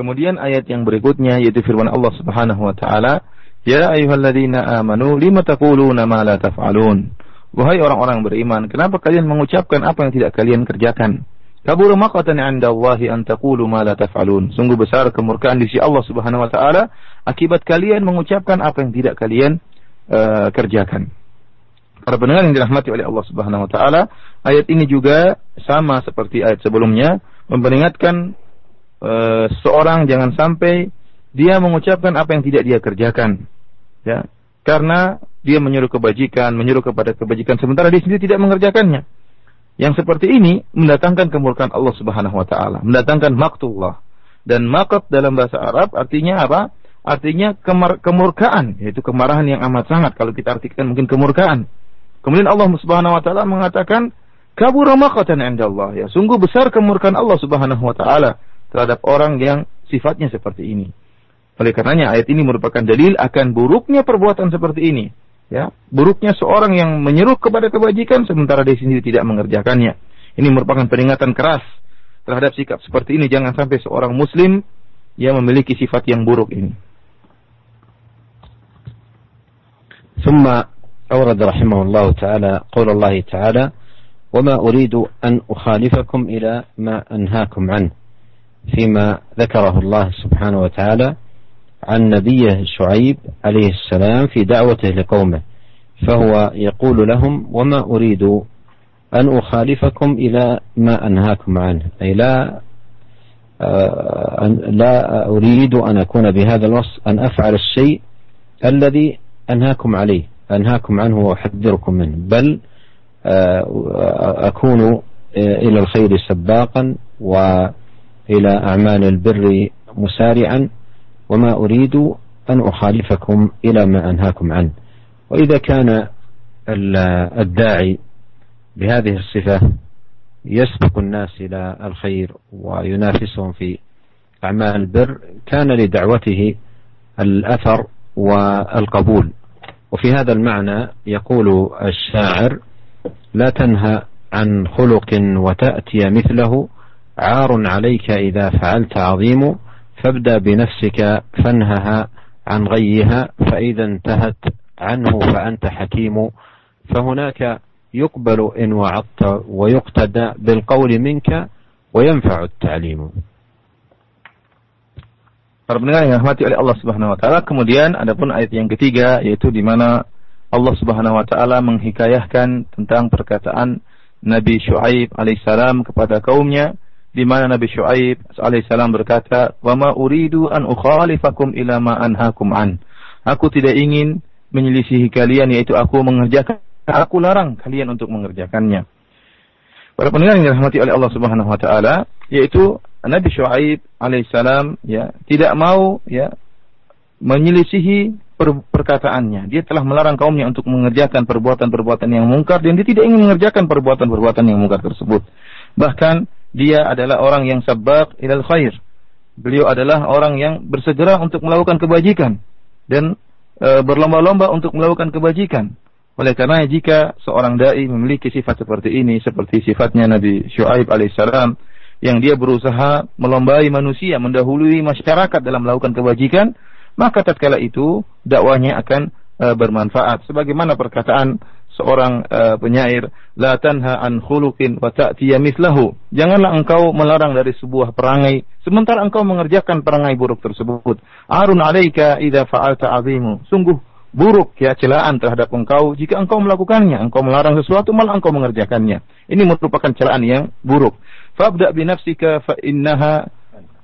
Kemudian 0.00 0.40
ayat 0.40 0.64
yang 0.64 0.88
berikutnya 0.88 1.44
yaitu 1.44 1.60
firman 1.60 1.84
Allah 1.84 2.08
Subhanahu 2.16 2.64
wa 2.64 2.72
taala, 2.72 3.20
"Ya 3.68 3.92
ayyuhalladzina 3.92 4.80
amanu 4.80 5.20
lima 5.20 5.44
taquluna 5.44 6.08
ma 6.08 6.24
la 6.24 6.40
taf'alun?" 6.40 7.12
Wahai 7.52 7.84
orang-orang 7.84 8.24
beriman, 8.24 8.64
kenapa 8.72 8.96
kalian 8.96 9.28
mengucapkan 9.28 9.84
apa 9.84 10.08
yang 10.08 10.12
tidak 10.16 10.32
kalian 10.32 10.64
kerjakan? 10.64 11.28
Kabur 11.60 11.92
maqatan 11.92 12.40
'inda 12.40 12.72
Allahi 12.72 13.12
an 13.12 13.28
taqulu 13.28 13.68
ma 13.68 13.84
la 13.84 13.92
taf'alun. 13.92 14.48
Sungguh 14.56 14.80
besar 14.80 15.12
kemurkaan 15.12 15.60
di 15.60 15.68
sisi 15.68 15.76
Allah 15.76 16.00
Subhanahu 16.08 16.48
wa 16.48 16.50
taala 16.50 16.88
akibat 17.28 17.68
kalian 17.68 18.00
mengucapkan 18.00 18.64
apa 18.64 18.80
yang 18.80 18.96
tidak 18.96 19.20
kalian 19.20 19.60
uh, 20.08 20.48
kerjakan. 20.56 21.12
Para 22.00 22.16
pendengar 22.16 22.48
yang 22.48 22.56
dirahmati 22.56 22.88
oleh 22.88 23.04
Allah 23.04 23.24
Subhanahu 23.28 23.68
wa 23.68 23.70
taala, 23.70 24.08
ayat 24.40 24.72
ini 24.72 24.88
juga 24.88 25.36
sama 25.68 26.00
seperti 26.00 26.40
ayat 26.40 26.64
sebelumnya 26.64 27.20
memperingatkan 27.52 28.32
uh, 29.04 29.52
seorang 29.60 30.08
jangan 30.08 30.32
sampai 30.32 30.88
dia 31.36 31.60
mengucapkan 31.60 32.16
apa 32.16 32.40
yang 32.40 32.42
tidak 32.42 32.62
dia 32.64 32.78
kerjakan. 32.80 33.44
Ya, 34.00 34.24
karena 34.64 35.20
dia 35.44 35.60
menyuruh 35.60 35.92
kebajikan, 35.92 36.56
menyuruh 36.56 36.80
kepada 36.80 37.12
kebajikan 37.12 37.60
sementara 37.60 37.92
dia 37.92 38.00
sendiri 38.00 38.20
tidak 38.24 38.40
mengerjakannya. 38.40 39.04
Yang 39.80 40.04
seperti 40.04 40.28
ini 40.28 40.60
mendatangkan 40.76 41.32
kemurkaan 41.32 41.72
Allah 41.72 41.96
Subhanahu 41.96 42.36
wa 42.36 42.44
taala, 42.44 42.84
mendatangkan 42.84 43.32
maktullah. 43.32 44.04
Dan 44.44 44.68
makat 44.68 45.08
dalam 45.08 45.32
bahasa 45.40 45.56
Arab 45.56 45.96
artinya 45.96 46.44
apa? 46.44 46.68
Artinya 47.00 47.56
kemurkaan, 48.04 48.76
yaitu 48.76 49.00
kemarahan 49.00 49.48
yang 49.48 49.64
amat 49.72 49.88
sangat 49.88 50.12
kalau 50.20 50.36
kita 50.36 50.60
artikan 50.60 50.92
mungkin 50.92 51.08
kemurkaan. 51.08 51.64
Kemudian 52.20 52.44
Allah 52.44 52.68
Subhanahu 52.76 53.16
wa 53.16 53.22
taala 53.24 53.48
mengatakan 53.48 54.12
kabura 54.52 55.00
maqatan 55.00 55.40
Allah 55.40 55.96
ya. 55.96 56.06
Sungguh 56.12 56.36
besar 56.36 56.68
kemurkaan 56.68 57.16
Allah 57.16 57.40
Subhanahu 57.40 57.80
wa 57.80 57.96
taala 57.96 58.36
terhadap 58.68 59.00
orang 59.08 59.40
yang 59.40 59.64
sifatnya 59.88 60.28
seperti 60.28 60.76
ini. 60.76 60.92
Oleh 61.56 61.72
karenanya 61.72 62.12
ayat 62.12 62.28
ini 62.28 62.44
merupakan 62.44 62.84
dalil 62.84 63.16
akan 63.16 63.56
buruknya 63.56 64.04
perbuatan 64.04 64.52
seperti 64.52 64.92
ini. 64.92 65.08
Ya, 65.49 65.69
buruknya 65.93 66.33
seorang 66.33 66.73
yang 66.73 67.05
menyeru 67.05 67.37
kepada 67.37 67.69
kebajikan 67.69 68.25
sementara 68.25 68.65
dia 68.65 68.75
sendiri 68.81 69.05
tidak 69.05 69.23
mengerjakannya. 69.29 69.93
Ini 70.35 70.47
merupakan 70.49 70.89
peringatan 70.89 71.37
keras 71.37 71.61
terhadap 72.25 72.57
sikap 72.57 72.81
seperti 72.81 73.15
ini. 73.15 73.29
Jangan 73.29 73.53
sampai 73.53 73.77
seorang 73.79 74.11
muslim 74.17 74.65
yang 75.15 75.37
memiliki 75.39 75.77
sifat 75.77 76.09
yang 76.09 76.25
buruk 76.25 76.49
ini. 76.51 76.73
ثم 80.25 80.41
أورد 81.11 81.43
رحمه 81.43 81.79
الله 81.81 82.11
تعالى 82.11 82.53
قول 82.73 82.87
الله 82.89 83.21
تعالى 83.21 83.71
وما 84.33 84.55
أريد 84.55 84.95
أن 85.21 85.41
أخالفكم 85.49 86.21
إلى 86.23 86.63
ما 86.77 87.03
أنهاكم 87.11 87.71
عنه 87.71 87.91
فيما 88.73 89.19
ذكره 89.39 89.79
الله 89.79 90.11
سبحانه 90.23 90.59
وتعالى 90.61 91.15
عن 91.90 92.10
نبيه 92.10 92.64
شعيب 92.64 93.16
عليه 93.44 93.70
السلام 93.70 94.26
في 94.26 94.44
دعوته 94.44 94.88
لقومه 94.88 95.40
فهو 96.08 96.50
يقول 96.54 97.08
لهم 97.08 97.46
وما 97.52 97.80
أريد 97.80 98.22
أن 99.14 99.38
أخالفكم 99.38 100.12
إلى 100.12 100.60
ما 100.76 101.06
أنهاكم 101.06 101.58
عنه 101.58 101.82
أي 102.02 102.14
لا 102.14 102.60
آه، 103.60 104.46
لا 104.68 105.26
أريد 105.28 105.74
أن 105.74 105.96
أكون 105.98 106.30
بهذا 106.30 106.66
الوصف 106.66 107.08
أن 107.08 107.18
أفعل 107.18 107.54
الشيء 107.54 108.00
الذي 108.64 109.18
أنهاكم 109.50 109.96
عليه 109.96 110.22
أنهاكم 110.50 111.00
عنه 111.00 111.18
وأحذركم 111.18 111.94
منه 111.94 112.16
بل 112.16 112.60
آه، 113.26 113.66
أكون 114.48 114.80
آه، 114.82 115.00
إلى 115.36 115.78
الخير 115.80 116.18
سباقا 116.28 116.94
و 117.20 117.36
إلى 118.30 118.48
أعمال 118.68 119.04
البر 119.04 119.68
مسارعا 119.96 120.68
وما 121.30 121.52
أريد 121.52 121.96
أن 122.50 122.60
أخالفكم 122.60 123.50
إلى 123.64 123.86
ما 123.86 124.10
أنهاكم 124.10 124.52
عنه. 124.52 124.70
وإذا 125.30 125.58
كان 125.58 126.06
الداعي 127.38 127.98
بهذه 128.76 129.16
الصفة 129.16 129.72
يسبق 130.44 130.98
الناس 130.98 131.40
إلى 131.40 131.76
الخير 131.84 132.32
وينافسهم 132.52 133.52
في 133.52 133.78
أعمال 134.44 134.76
البر 134.76 135.18
كان 135.46 135.68
لدعوته 135.72 136.54
الأثر 137.20 137.86
والقبول. 138.16 139.32
وفي 139.92 140.12
هذا 140.12 140.32
المعنى 140.32 140.88
يقول 141.06 141.70
الشاعر 141.82 142.58
لا 143.34 143.50
تنهى 143.50 144.02
عن 144.32 144.68
خلق 144.68 145.18
وتأتي 145.36 146.10
مثله 146.10 146.68
عار 147.18 147.66
عليك 147.66 148.10
إذا 148.10 148.50
فعلت 148.50 148.98
عظيم 148.98 149.56
فابدأ 150.03 150.37
بنفسك 150.37 151.23
فانهها 151.43 152.07
عن 152.47 152.61
غيها 152.67 153.29
فإذا 153.51 153.85
انتهت 153.85 154.43
عنه 154.79 155.19
فأنت 155.19 155.65
حكيم 155.65 156.29
فهناك 156.95 157.59
يقبل 157.93 158.51
إن 158.59 158.73
وعظت 158.73 159.21
ويقتدى 159.47 160.31
بالقول 160.37 160.99
منك 160.99 161.49
وينفع 161.93 162.43
التعليم 162.43 163.01
Para 165.65 165.81
pendengar 165.81 166.05
yang 166.05 166.21
dirahmati 166.21 166.45
oleh 166.45 166.61
Allah 166.61 166.77
Subhanahu 166.77 167.09
wa 167.09 167.17
taala, 167.17 167.41
kemudian 167.41 167.97
adapun 167.97 168.29
ayat 168.29 168.53
yang 168.53 168.69
ketiga 168.69 169.25
yaitu 169.25 169.49
di 169.49 169.65
mana 169.65 170.05
Allah 170.53 170.73
Subhanahu 170.77 171.17
wa 171.17 171.25
taala 171.25 171.57
menghikayahkan 171.65 172.69
tentang 172.69 173.09
perkataan 173.09 173.81
Nabi 174.21 174.61
Syuaib 174.61 175.17
alaihissalam 175.17 175.81
kepada 175.81 176.21
kaumnya 176.21 176.77
di 177.10 177.26
mana 177.26 177.50
Nabi 177.50 177.66
Shu'aib 177.66 178.38
alaihissalam 178.38 178.94
berkata, 178.94 179.58
"Wa 179.58 179.74
ma 179.74 179.90
uridu 179.94 180.46
an 180.46 180.62
ukhalifakum 180.66 181.54
ila 181.58 181.82
ma 181.82 181.98
anhakum 181.98 182.54
an." 182.54 182.78
Aku 183.26 183.50
tidak 183.50 183.74
ingin 183.74 184.22
menyelisihi 184.54 185.10
kalian 185.10 185.50
yaitu 185.54 185.74
aku 185.74 186.02
mengerjakan 186.02 186.62
aku 186.86 187.22
larang 187.22 187.58
kalian 187.58 187.94
untuk 187.94 188.10
mengerjakannya. 188.10 188.86
Para 189.94 190.08
pendengar 190.08 190.40
yang 190.40 190.46
dirahmati 190.48 190.80
oleh 190.80 190.92
Allah 190.96 191.10
Subhanahu 191.12 191.50
wa 191.50 191.58
taala, 191.60 191.94
yaitu 192.32 192.80
Nabi 193.04 193.28
Shu'aib 193.28 193.78
alaihissalam 194.00 194.80
ya 194.86 195.12
tidak 195.28 195.52
mau 195.58 196.00
ya 196.08 196.32
menyelisihi 197.20 198.16
per 198.40 198.64
perkataannya. 198.72 199.52
Dia 199.52 199.60
telah 199.60 199.84
melarang 199.84 200.16
kaumnya 200.16 200.48
untuk 200.48 200.64
mengerjakan 200.64 201.28
perbuatan-perbuatan 201.28 202.08
yang 202.08 202.24
mungkar 202.24 202.64
dan 202.64 202.80
dia 202.80 202.86
tidak 202.88 203.04
ingin 203.04 203.28
mengerjakan 203.28 203.68
perbuatan-perbuatan 203.68 204.44
yang 204.48 204.56
mungkar 204.56 204.80
tersebut. 204.80 205.20
Bahkan 205.76 206.24
dia 206.50 206.82
adalah 206.86 207.22
orang 207.22 207.46
yang 207.46 207.60
sabak 207.62 208.18
ilal 208.18 208.42
khair. 208.46 208.74
Beliau 209.38 209.70
adalah 209.70 210.04
orang 210.10 210.36
yang 210.36 210.54
bersegera 210.66 211.16
untuk 211.22 211.40
melakukan 211.46 211.80
kebajikan 211.80 212.42
dan 212.90 213.16
e, 213.56 213.68
berlomba-lomba 213.86 214.50
untuk 214.52 214.74
melakukan 214.74 215.14
kebajikan. 215.14 215.78
Oleh 216.18 216.36
karena 216.36 216.66
jika 216.68 217.16
seorang 217.24 217.56
dai 217.56 217.86
memiliki 217.88 218.28
sifat 218.28 218.60
seperti 218.60 218.92
ini, 218.92 219.22
seperti 219.24 219.64
sifatnya 219.64 220.10
Nabi 220.10 220.50
Shu'aib 220.52 220.90
alaihissalam, 220.90 221.56
yang 222.00 222.20
dia 222.20 222.36
berusaha 222.36 223.08
melombai 223.20 223.68
manusia, 223.68 224.16
mendahului 224.20 224.80
masyarakat 224.84 225.40
dalam 225.40 225.64
melakukan 225.64 225.92
kebajikan, 225.92 226.52
maka 226.96 227.24
tatkala 227.24 227.60
itu 227.60 228.04
dakwahnya 228.24 228.76
akan 228.80 229.12
uh, 229.40 229.54
bermanfaat. 229.56 230.24
Sebagaimana 230.28 230.76
perkataan 230.80 231.40
seorang 231.80 232.28
uh, 232.28 232.60
penyair, 232.60 233.08
la 233.40 233.56
tanha 233.56 233.96
an 234.04 234.20
khuluqin 234.20 234.76
wa 234.76 234.92
ta'tiya 234.92 235.40
mithlahu. 235.40 235.96
Janganlah 236.12 236.52
engkau 236.60 236.92
melarang 236.92 237.32
dari 237.32 237.56
sebuah 237.56 237.96
perangai 237.96 238.44
sementara 238.60 239.00
engkau 239.00 239.24
mengerjakan 239.24 239.80
perangai 239.80 240.12
buruk 240.20 240.44
tersebut. 240.44 241.00
Arun 241.24 241.64
'alaika 241.64 242.20
idza 242.20 242.44
fa'alta 242.44 242.92
'azimu. 242.92 243.48
Sungguh 243.48 243.80
buruk 244.12 244.58
ya 244.60 244.76
celaan 244.76 245.22
terhadap 245.22 245.48
engkau 245.56 245.96
jika 245.96 246.20
engkau 246.20 246.36
melakukannya. 246.44 247.00
Engkau 247.08 247.24
melarang 247.24 247.56
sesuatu 247.56 247.96
malah 247.96 248.20
engkau 248.20 248.36
mengerjakannya. 248.36 249.00
Ini 249.32 249.42
merupakan 249.48 249.90
celaan 249.96 250.22
yang 250.28 250.52
buruk. 250.60 251.00
Fabda 251.40 251.72
bi 251.72 251.88
nafsika 251.88 252.44
fa 252.44 252.60
innaha 252.60 253.32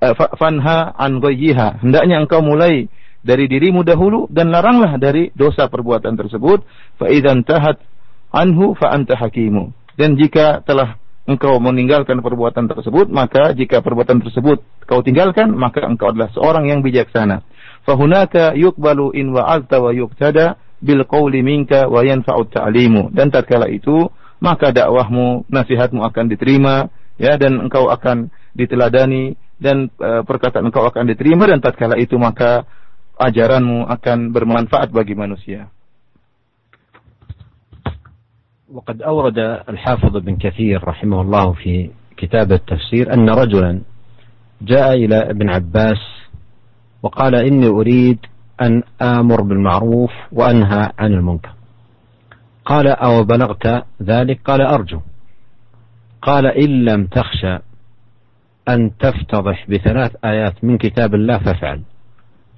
uh, 0.04 0.14
fanha 0.36 0.92
an 0.92 1.24
ghayyiha. 1.24 1.80
Hendaknya 1.80 2.20
engkau 2.20 2.44
mulai 2.44 2.92
dari 3.26 3.50
dirimu 3.50 3.82
dahulu 3.82 4.30
dan 4.30 4.54
laranglah 4.54 4.94
dari 5.02 5.34
dosa 5.34 5.66
perbuatan 5.66 6.14
tersebut. 6.14 6.62
Fa 6.94 7.10
idzan 7.10 7.42
tahat 7.42 7.82
anhu 8.30 8.78
fa 8.78 8.94
anta 8.94 9.18
hakimu. 9.18 9.74
Dan 9.98 10.14
jika 10.14 10.62
telah 10.62 10.94
engkau 11.26 11.58
meninggalkan 11.58 12.22
perbuatan 12.22 12.70
tersebut 12.70 13.10
maka 13.10 13.50
jika 13.50 13.82
perbuatan 13.82 14.22
tersebut 14.22 14.62
kau 14.86 15.02
tinggalkan 15.02 15.50
maka 15.50 15.82
engkau 15.82 16.14
adalah 16.14 16.30
seorang 16.30 16.70
yang 16.70 16.86
bijaksana. 16.86 17.42
Fahunaka 17.82 18.54
yuqbalu 18.54 19.10
in 19.18 19.34
wa'alta 19.34 19.82
wa 19.82 19.90
yuqtada 19.90 20.54
bil 20.78 21.02
qawli 21.02 21.42
minka 21.42 21.90
wa 21.90 22.06
yanfa'u 22.06 22.46
ta'limu. 22.46 23.10
Dan 23.10 23.34
tatkala 23.34 23.66
itu 23.66 24.06
maka 24.38 24.70
dakwahmu 24.70 25.50
nasihatmu 25.50 26.06
akan 26.06 26.24
diterima 26.30 26.86
ya 27.16 27.40
dan 27.40 27.58
engkau 27.58 27.88
akan 27.88 28.28
diteladani 28.52 29.34
dan 29.56 29.88
uh, 30.00 30.20
perkataan 30.22 30.68
engkau 30.68 30.84
akan 30.84 31.08
diterima 31.08 31.48
dan 31.48 31.64
tatkala 31.64 31.96
itu 31.96 32.20
maka 32.20 32.68
ajaranmu 33.16 33.88
akan 33.88 34.30
bermanfaat 34.32 34.92
bagi 34.92 35.16
manusia. 35.16 35.72
وقد 38.66 39.02
أورد 39.02 39.38
الحافظ 39.68 40.16
ابن 40.16 40.36
كثير 40.36 40.84
رحمه 40.84 41.20
الله 41.20 41.52
في 41.52 41.90
كتاب 42.16 42.52
التفسير 42.52 43.14
أن 43.14 43.30
رجلا 43.30 43.80
جاء 44.62 44.94
إلى 44.94 45.30
ابن 45.30 45.50
عباس 45.50 46.02
وقال 47.02 47.34
إني 47.34 47.66
أريد 47.66 48.18
أن 48.62 48.82
آمر 49.02 49.40
بالمعروف 49.42 50.12
وأنهى 50.32 50.92
عن 50.98 51.12
المنكر. 51.12 51.54
قال 52.64 52.86
أو 52.88 53.24
بلغت 53.24 53.84
ذلك؟ 54.02 54.40
قال 54.44 54.60
أرجو. 54.60 55.00
قال 56.22 56.46
إن 56.46 56.84
لم 56.84 57.06
تخشى 57.06 57.58
أن 58.68 58.90
تفتضح 58.98 59.70
بثلاث 59.70 60.16
آيات 60.24 60.64
من 60.64 60.78
كتاب 60.78 61.14
الله 61.14 61.38
فافعل. 61.38 61.82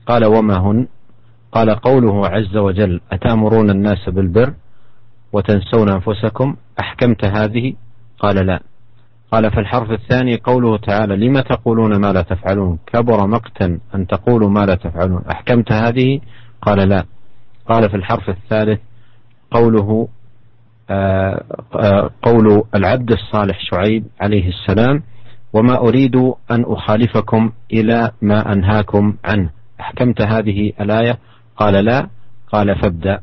قال 0.09 0.25
وما 0.25 0.57
هن؟ 0.57 0.87
قال 1.53 1.71
قوله 1.71 2.27
عز 2.27 2.57
وجل 2.57 3.01
أتامرون 3.13 3.71
الناس 3.71 4.09
بالبر 4.09 4.55
وتنسون 5.33 5.89
أنفسكم؟ 5.89 6.57
أحكمت 6.81 7.25
هذه؟ 7.25 7.75
قال 8.19 8.47
لا. 8.47 8.61
قال 9.33 9.51
في 9.51 9.61
الحرف 9.61 9.91
الثاني 9.91 10.37
قوله 10.37 10.77
تعالى 10.79 11.17
لم 11.17 11.41
تقولون 11.41 12.01
ما 12.01 12.13
لا 12.13 12.23
تفعلون؟ 12.23 12.79
كبر 12.87 13.27
مقتا 13.27 13.81
أن 13.95 14.07
تقولوا 14.07 14.51
ما 14.51 14.67
لا 14.67 14.75
تفعلون. 14.75 15.23
أحكمت 15.31 15.73
هذه؟ 15.73 16.21
قال 16.63 16.89
لا. 16.89 17.05
قال 17.69 17.91
في 17.91 17.97
الحرف 17.97 18.29
الثالث 18.29 18.81
قوله 19.51 20.09
آه، 20.91 21.45
آه، 21.75 22.11
قول 22.23 22.63
العبد 22.75 23.13
الصالح 23.13 23.59
شعيب 23.71 24.05
عليه 24.21 24.49
السلام 24.49 25.03
وما 25.53 25.79
أريد 25.79 26.17
أن 26.51 26.65
أخالفكم 26.67 27.53
إلى 27.73 28.11
ما 28.23 28.53
أنهاكم 28.53 29.17
عنه. 29.25 29.58
أحكمت 29.80 30.22
هذه 30.22 30.74
الآية 30.82 31.20
قال 31.58 31.86
لا 31.86 32.08
قال 32.48 32.68
فابدأ 32.80 33.20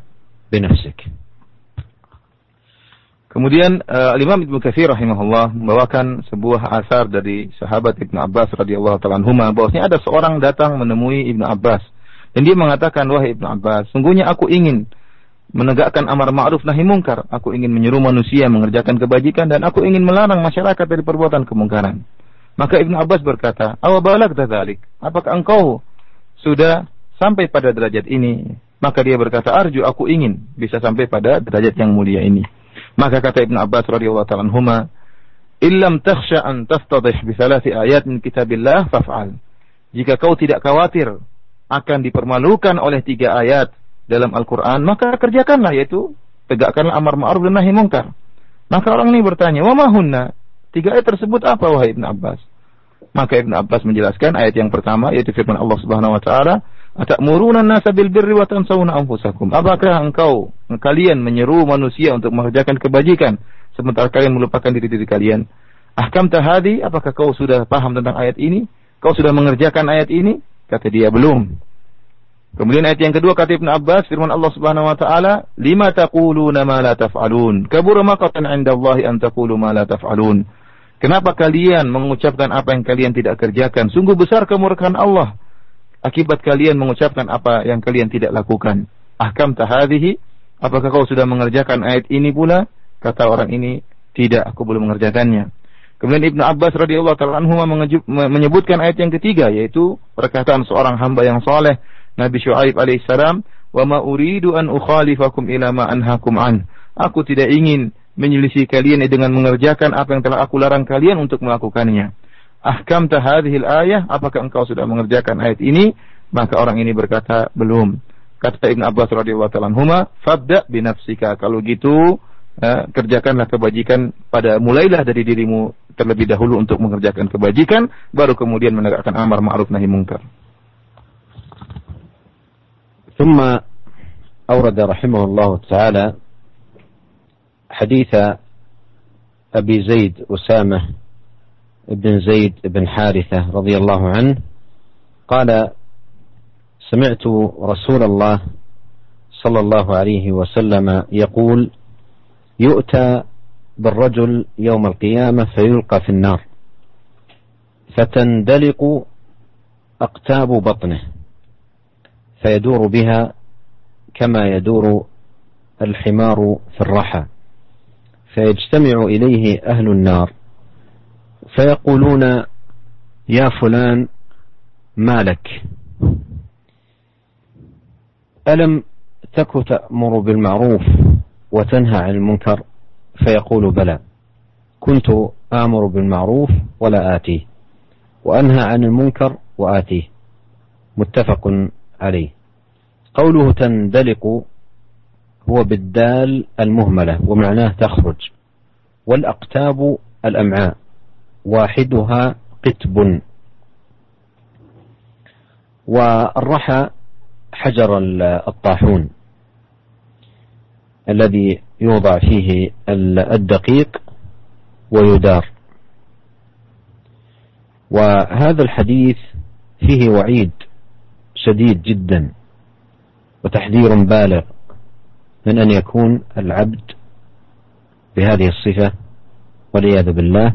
بنفسك 0.52 1.20
Kemudian 3.30 3.78
uh, 3.86 4.18
Imam 4.18 4.42
Ibnu 4.42 4.58
Katsir 4.58 4.90
rahimahullah 4.90 5.54
membawakan 5.54 6.26
sebuah 6.26 6.66
asar 6.82 7.06
dari 7.06 7.54
sahabat 7.62 7.94
Ibnu 8.02 8.18
Abbas 8.18 8.50
radhiyallahu 8.58 8.98
taala 8.98 9.22
anhuma 9.22 9.54
bahwasanya 9.54 9.86
ada 9.86 10.02
seorang 10.02 10.42
datang 10.42 10.74
menemui 10.82 11.30
Ibnu 11.30 11.46
Abbas 11.46 11.78
dan 12.34 12.42
dia 12.42 12.58
mengatakan 12.58 13.06
wahai 13.06 13.38
Ibnu 13.38 13.46
Abbas 13.46 13.86
sungguhnya 13.94 14.26
aku 14.26 14.50
ingin 14.50 14.90
menegakkan 15.54 16.10
amar 16.10 16.34
ma'ruf 16.34 16.66
nahi 16.66 16.82
mungkar 16.82 17.22
aku 17.30 17.54
ingin 17.54 17.70
menyuruh 17.70 18.02
manusia 18.02 18.50
mengerjakan 18.50 18.98
kebajikan 18.98 19.46
dan 19.46 19.62
aku 19.62 19.86
ingin 19.86 20.02
melarang 20.02 20.42
masyarakat 20.42 20.86
dari 20.90 21.06
perbuatan 21.06 21.46
kemungkaran 21.46 22.02
maka 22.58 22.82
Ibnu 22.82 22.98
Abbas 22.98 23.22
berkata 23.22 23.78
awa 23.78 24.02
balak 24.02 24.34
dzalik 24.34 24.82
apakah 24.98 25.38
engkau 25.38 25.86
sudah 26.39 26.87
sampai 27.19 27.47
pada 27.47 27.71
derajat 27.71 28.07
ini, 28.07 28.55
maka 28.83 29.01
dia 29.01 29.15
berkata, 29.15 29.55
"Arju 29.55 29.83
aku 29.87 30.11
ingin 30.11 30.51
bisa 30.55 30.83
sampai 30.83 31.07
pada 31.07 31.39
derajat 31.39 31.75
yang 31.79 31.95
mulia 31.95 32.21
ini." 32.23 32.43
Maka 32.95 33.19
kata 33.19 33.43
Ibnu 33.43 33.59
Abbas 33.59 33.87
radhiyallahu 33.87 34.27
taala 34.27 34.47
anhuma, 34.47 34.87
"Illam 35.59 35.99
takhsha 36.03 36.43
an 36.43 36.67
taftadih 36.67 37.23
bi 37.23 37.33
ayat 37.35 38.07
min 38.07 38.19
kitabillah 38.23 38.87
faf'al." 38.91 39.35
Jika 39.95 40.19
kau 40.19 40.35
tidak 40.35 40.59
khawatir 40.59 41.23
akan 41.71 41.99
dipermalukan 42.03 42.75
oleh 42.77 42.99
tiga 42.99 43.35
ayat 43.39 43.71
dalam 44.05 44.35
Al-Qur'an, 44.35 44.83
maka 44.83 45.15
kerjakanlah 45.15 45.71
yaitu 45.71 46.13
tegakkanlah 46.51 46.93
amar 46.93 47.15
ma'ruf 47.17 47.41
dan 47.47 47.57
nahi 47.57 47.71
mungkar. 47.73 48.13
Maka 48.69 48.87
orang 48.91 49.13
ini 49.13 49.23
bertanya, 49.23 49.63
"Wa 49.63 49.73
ma 49.73 49.87
hunna?" 49.89 50.35
Tiga 50.75 50.91
ayat 50.91 51.07
tersebut 51.07 51.41
apa 51.47 51.71
wahai 51.71 51.95
Ibnu 51.95 52.03
Abbas? 52.03 52.43
Maka 53.15 53.39
Ibn 53.39 53.63
Abbas 53.63 53.87
menjelaskan 53.87 54.35
ayat 54.35 54.59
yang 54.59 54.67
pertama 54.67 55.15
yaitu 55.15 55.31
firman 55.31 55.55
Allah 55.55 55.79
Subhanahu 55.79 56.19
wa 56.19 56.19
taala, 56.19 56.59
"Atamuruna 56.99 57.63
an-nasa 57.63 57.95
bil 57.95 58.11
birri 58.11 58.35
wa 58.35 58.43
tansawna 58.43 58.91
anfusakum?" 58.91 59.55
Apakah 59.55 60.03
engkau 60.03 60.51
kalian 60.67 61.23
menyeru 61.23 61.63
manusia 61.63 62.11
untuk 62.11 62.35
mengerjakan 62.35 62.75
kebajikan 62.75 63.39
sementara 63.71 64.11
kalian 64.11 64.35
melupakan 64.35 64.67
diri 64.67 64.91
diri 64.91 65.07
kalian? 65.07 65.47
Ahkam 65.95 66.27
tahadi, 66.27 66.83
apakah 66.83 67.15
kau 67.15 67.31
sudah 67.31 67.63
paham 67.63 67.95
tentang 67.95 68.19
ayat 68.19 68.35
ini? 68.35 68.67
Kau 68.99 69.15
sudah 69.15 69.31
mengerjakan 69.31 69.87
ayat 69.87 70.11
ini? 70.11 70.43
Kata 70.67 70.91
dia, 70.91 71.07
belum. 71.07 71.55
Kemudian 72.55 72.83
ayat 72.83 72.99
yang 72.99 73.15
kedua 73.15 73.31
kata 73.35 73.59
Ibn 73.59 73.67
Abbas 73.79 74.07
firman 74.07 74.31
Allah 74.31 74.51
Subhanahu 74.55 74.87
wa 74.87 74.95
taala, 74.95 75.47
"Lima 75.59 75.91
taquluna 75.91 76.63
ma 76.63 76.79
la 76.79 76.95
taf'alun?" 76.95 77.67
Kabura 77.67 78.03
maqatan 78.03 78.47
'inda 78.47 78.75
Allah 78.75 79.11
an 79.11 79.19
taqulu 79.19 79.59
ma 79.59 79.75
la 79.75 79.83
taf'alun. 79.83 80.47
Kenapa 80.99 81.35
kalian 81.35 81.91
mengucapkan 81.91 82.49
apa 82.55 82.71
yang 82.71 82.83
kalian 82.87 83.11
tidak 83.11 83.37
kerjakan? 83.37 83.91
Sungguh 83.91 84.15
besar 84.15 84.47
kemurkaan 84.47 84.95
Allah. 84.95 85.35
Akibat 85.99 86.39
kalian 86.39 86.79
mengucapkan 86.79 87.27
apa 87.27 87.65
yang 87.67 87.83
kalian 87.83 88.07
tidak 88.07 88.31
lakukan. 88.31 88.87
Ahkam 89.19 89.57
tahadihi. 89.57 90.21
Apakah 90.63 90.87
kau 90.87 91.03
sudah 91.03 91.27
mengerjakan 91.27 91.83
ayat 91.83 92.07
ini 92.07 92.31
pula? 92.31 92.71
Kata 93.03 93.27
orang 93.27 93.51
ini, 93.51 93.83
tidak, 94.15 94.47
aku 94.47 94.63
belum 94.63 94.87
mengerjakannya. 94.87 95.51
Kemudian 95.95 96.35
Ibnu 96.35 96.43
Abbas 96.43 96.75
radhiyallahu 96.75 97.15
taala 97.15 97.39
anhu 97.39 97.55
menyebutkan 98.07 98.83
ayat 98.83 98.99
yang 98.99 99.11
ketiga 99.15 99.47
yaitu 99.47 99.95
perkataan 100.15 100.67
seorang 100.67 100.99
hamba 100.99 101.23
yang 101.23 101.39
soleh 101.39 101.79
Nabi 102.19 102.39
Shu'aib 102.43 102.75
alaihissalam, 102.75 103.43
"Wa 103.71 103.83
ma 103.87 104.03
uridu 104.03 104.55
an 104.55 104.67
ukhalifakum 104.71 105.47
ila 105.47 105.71
ma 105.71 105.87
anhakum 105.87 106.35
an." 106.35 106.67
Aku 106.95 107.23
tidak 107.27 107.51
ingin 107.51 107.91
menyelisih 108.18 108.68
kalian 108.68 109.04
dengan 109.06 109.32
mengerjakan 109.32 109.94
apa 109.96 110.12
yang 110.12 110.22
telah 110.22 110.44
aku 110.44 110.60
larang 110.60 110.84
kalian 110.84 111.16
untuk 111.18 111.40
melakukannya. 111.40 112.12
Ahkam 112.60 113.08
tahadhil 113.08 113.64
ayah, 113.64 114.04
apakah 114.10 114.44
engkau 114.44 114.68
sudah 114.68 114.84
mengerjakan 114.84 115.40
ayat 115.40 115.64
ini? 115.64 115.96
Maka 116.28 116.60
orang 116.60 116.76
ini 116.78 116.92
berkata, 116.92 117.48
belum. 117.56 117.98
Kata 118.40 118.72
Ibn 118.72 118.82
Abbas 118.88 119.08
radhiyallahu 119.12 119.52
taala 119.52 119.68
anhuma, 119.68 120.12
"Fabda 120.24 120.68
binafsika." 120.68 121.36
Kalau 121.36 121.60
gitu, 121.60 122.20
eh, 122.60 122.88
kerjakanlah 122.92 123.48
kebajikan 123.48 124.16
pada 124.32 124.56
mulailah 124.56 125.04
dari 125.04 125.24
dirimu 125.24 125.72
terlebih 125.96 126.24
dahulu 126.24 126.56
untuk 126.56 126.80
mengerjakan 126.80 127.28
kebajikan, 127.28 127.92
baru 128.12 128.32
kemudian 128.32 128.72
menegakkan 128.72 129.12
amar 129.16 129.44
ma'ruf 129.44 129.68
nahi 129.68 129.88
mungkar. 129.88 130.24
ثم 133.20 133.36
أورد 134.48 134.80
رحمه 134.80 135.22
الله 135.24 135.50
تعالى 135.68 136.04
حديث 137.69 138.15
أبي 139.55 139.83
زيد 139.87 140.25
أسامة 140.31 140.89
بن 141.87 142.19
زيد 142.19 142.53
بن 142.63 142.87
حارثة 142.87 143.49
رضي 143.51 143.77
الله 143.77 144.09
عنه 144.09 144.37
قال 145.27 145.69
سمعت 146.91 147.27
رسول 147.61 148.03
الله 148.03 148.41
صلى 149.43 149.59
الله 149.59 149.95
عليه 149.97 150.31
وسلم 150.31 151.03
يقول 151.11 151.71
يؤتى 152.59 153.23
بالرجل 153.77 154.45
يوم 154.57 154.85
القيامة 154.85 155.45
فيلقى 155.45 156.01
في 156.01 156.09
النار 156.09 156.41
فتندلق 157.97 159.05
أقتاب 160.01 160.47
بطنه 160.47 161.01
فيدور 162.41 162.87
بها 162.87 163.33
كما 164.13 164.47
يدور 164.47 165.05
الحمار 165.81 166.59
في 166.75 166.81
الرحى 166.81 167.25
فيجتمع 168.35 169.03
إليه 169.03 169.61
أهل 169.63 169.87
النار. 169.87 170.33
فيقولون 171.55 172.23
يا 173.29 173.49
فلان 173.61 174.07
ما 174.97 175.23
لك؟ 175.23 175.63
ألم 178.47 178.83
تك 179.33 179.67
تأمر 179.67 180.19
بالمعروف 180.19 180.81
وتنهى 181.51 181.97
عن 181.97 182.09
المنكر؟ 182.09 182.63
فيقول 183.25 183.71
بلى 183.71 183.99
كنت 184.79 185.07
آمر 185.53 185.85
بالمعروف 185.85 186.49
ولا 186.79 187.15
آتيه 187.15 187.45
وأنهى 188.23 188.63
عن 188.63 188.83
المنكر 188.83 189.37
وآتيه. 189.57 190.03
متفق 190.97 191.69
عليه. 192.01 192.29
قوله 193.13 193.51
تندلق 193.51 194.43
هو 195.49 195.63
بالدال 195.63 196.47
المهملة 196.59 197.19
ومعناه 197.29 197.69
تخرج. 197.69 198.31
والأقتاب 199.05 199.97
الأمعاء 200.25 200.77
واحدها 201.45 202.35
قتب. 202.65 203.21
والرحى 205.87 206.89
حجر 207.53 207.97
الطاحون 208.47 209.09
الذي 211.09 211.61
يوضع 211.81 212.19
فيه 212.19 212.71
الدقيق 212.89 214.01
ويدار. 214.91 215.49
وهذا 217.91 218.63
الحديث 218.63 219.17
فيه 219.79 220.09
وعيد 220.09 220.51
شديد 221.35 221.81
جدا 221.81 222.33
وتحذير 223.43 224.03
بالغ. 224.03 224.54
من 225.45 225.59
أن 225.59 225.71
يكون 225.71 226.21
العبد 226.37 226.81
بهذه 228.15 228.47
الصفة 228.47 228.91
والعياذ 229.73 230.11
بالله 230.11 230.53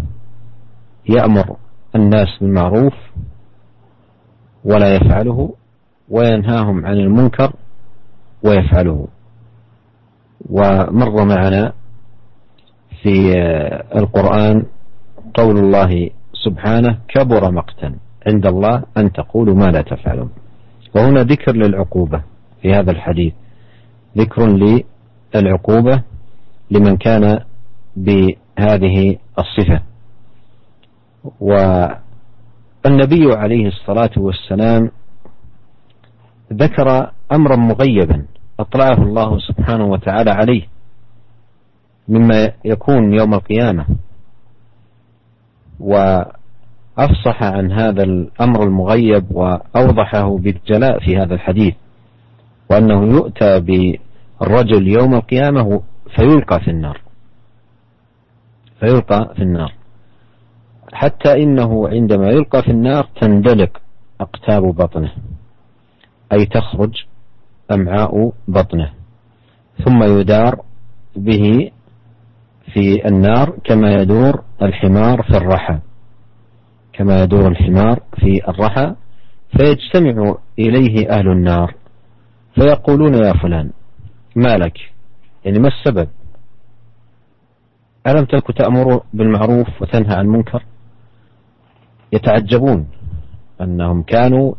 يأمر 1.09 1.57
الناس 1.95 2.29
بالمعروف 2.41 2.95
ولا 4.65 4.95
يفعله 4.95 5.55
وينهاهم 6.09 6.87
عن 6.87 6.97
المنكر 6.97 7.53
ويفعله. 8.45 9.09
ومر 10.51 11.25
معنا 11.25 11.73
في 13.03 13.35
القرآن 13.97 14.67
قول 15.35 15.59
الله 15.59 16.11
سبحانه 16.45 16.99
كبر 17.09 17.53
مقتا 17.53 17.97
عند 18.27 18.47
الله 18.47 18.83
أن 18.97 19.13
تقولوا 19.13 19.55
ما 19.55 19.67
لا 19.67 19.83
تفعلون. 19.83 20.31
وهنا 20.95 21.23
ذكر 21.23 21.57
للعقوبة 21.57 22.23
في 22.63 22.73
هذا 22.75 22.91
الحديث. 22.91 23.35
ذكر 24.19 24.47
للعقوبة 25.35 26.03
لمن 26.71 26.97
كان 26.97 27.41
بهذه 27.97 29.17
الصفة. 29.39 29.83
والنبي 31.41 33.35
عليه 33.37 33.67
الصلاة 33.69 34.11
والسلام 34.17 34.91
ذكر 36.53 37.11
أمرا 37.33 37.57
مغيبا 37.57 38.27
أطلعه 38.61 39.03
الله 39.03 39.39
سبحانه 39.39 39.85
وتعالى 39.85 40.31
عليه 40.31 40.63
مما 42.09 42.53
يكون 42.65 43.15
يوم 43.15 43.35
القيامة 43.35 43.87
وأفصح 45.81 47.43
عن 47.43 47.73
هذا 47.73 48.03
الأمر 48.03 48.63
المغيب 48.63 49.25
وأوضحه 49.31 50.39
بالجلاء 50.39 50.99
في 50.99 51.17
هذا 51.17 51.35
الحديث. 51.35 51.75
وأنه 52.71 53.03
يؤتى 53.17 53.61
بالرجل 53.61 54.89
يوم 54.89 55.15
القيامة 55.15 55.83
فيلقى 56.17 56.61
في 56.61 56.71
النار. 56.71 57.01
فيلقى 58.81 59.35
في 59.37 59.43
النار. 59.43 59.75
حتى 60.93 61.43
إنه 61.43 61.89
عندما 61.89 62.29
يلقى 62.29 62.63
في 62.63 62.71
النار 62.71 63.09
تندلق 63.21 63.81
أقتاب 64.21 64.63
بطنه. 64.63 65.13
أي 66.33 66.47
تخرج 66.47 67.05
أمعاء 67.71 68.33
بطنه. 68.49 68.93
ثم 69.85 70.03
يدار 70.03 70.61
به 71.17 71.71
في 72.73 73.09
النار 73.09 73.59
كما 73.65 73.93
يدور 73.93 74.43
الحمار 74.63 75.23
في 75.23 75.37
الرحى. 75.37 75.79
كما 76.93 77.23
يدور 77.23 77.49
الحمار 77.49 78.01
في 78.17 78.49
الرحى. 78.49 78.95
فيجتمع 79.59 80.35
إليه 80.59 81.11
أهل 81.11 81.29
النار. 81.29 81.75
فيقولون 82.61 83.15
يا 83.15 83.33
فلان 83.33 83.71
ما 84.37 84.57
لك؟ 84.59 84.79
يعني 85.45 85.59
ما 85.59 85.69
السبب؟ 85.69 86.09
ألم 88.07 88.25
تك 88.25 88.57
تأمر 88.57 89.03
بالمعروف 89.15 89.83
وتنهى 89.83 90.15
عن 90.17 90.25
المنكر؟ 90.25 90.65
يتعجبون 92.13 92.87
أنهم 93.61 94.03
كانوا 94.03 94.55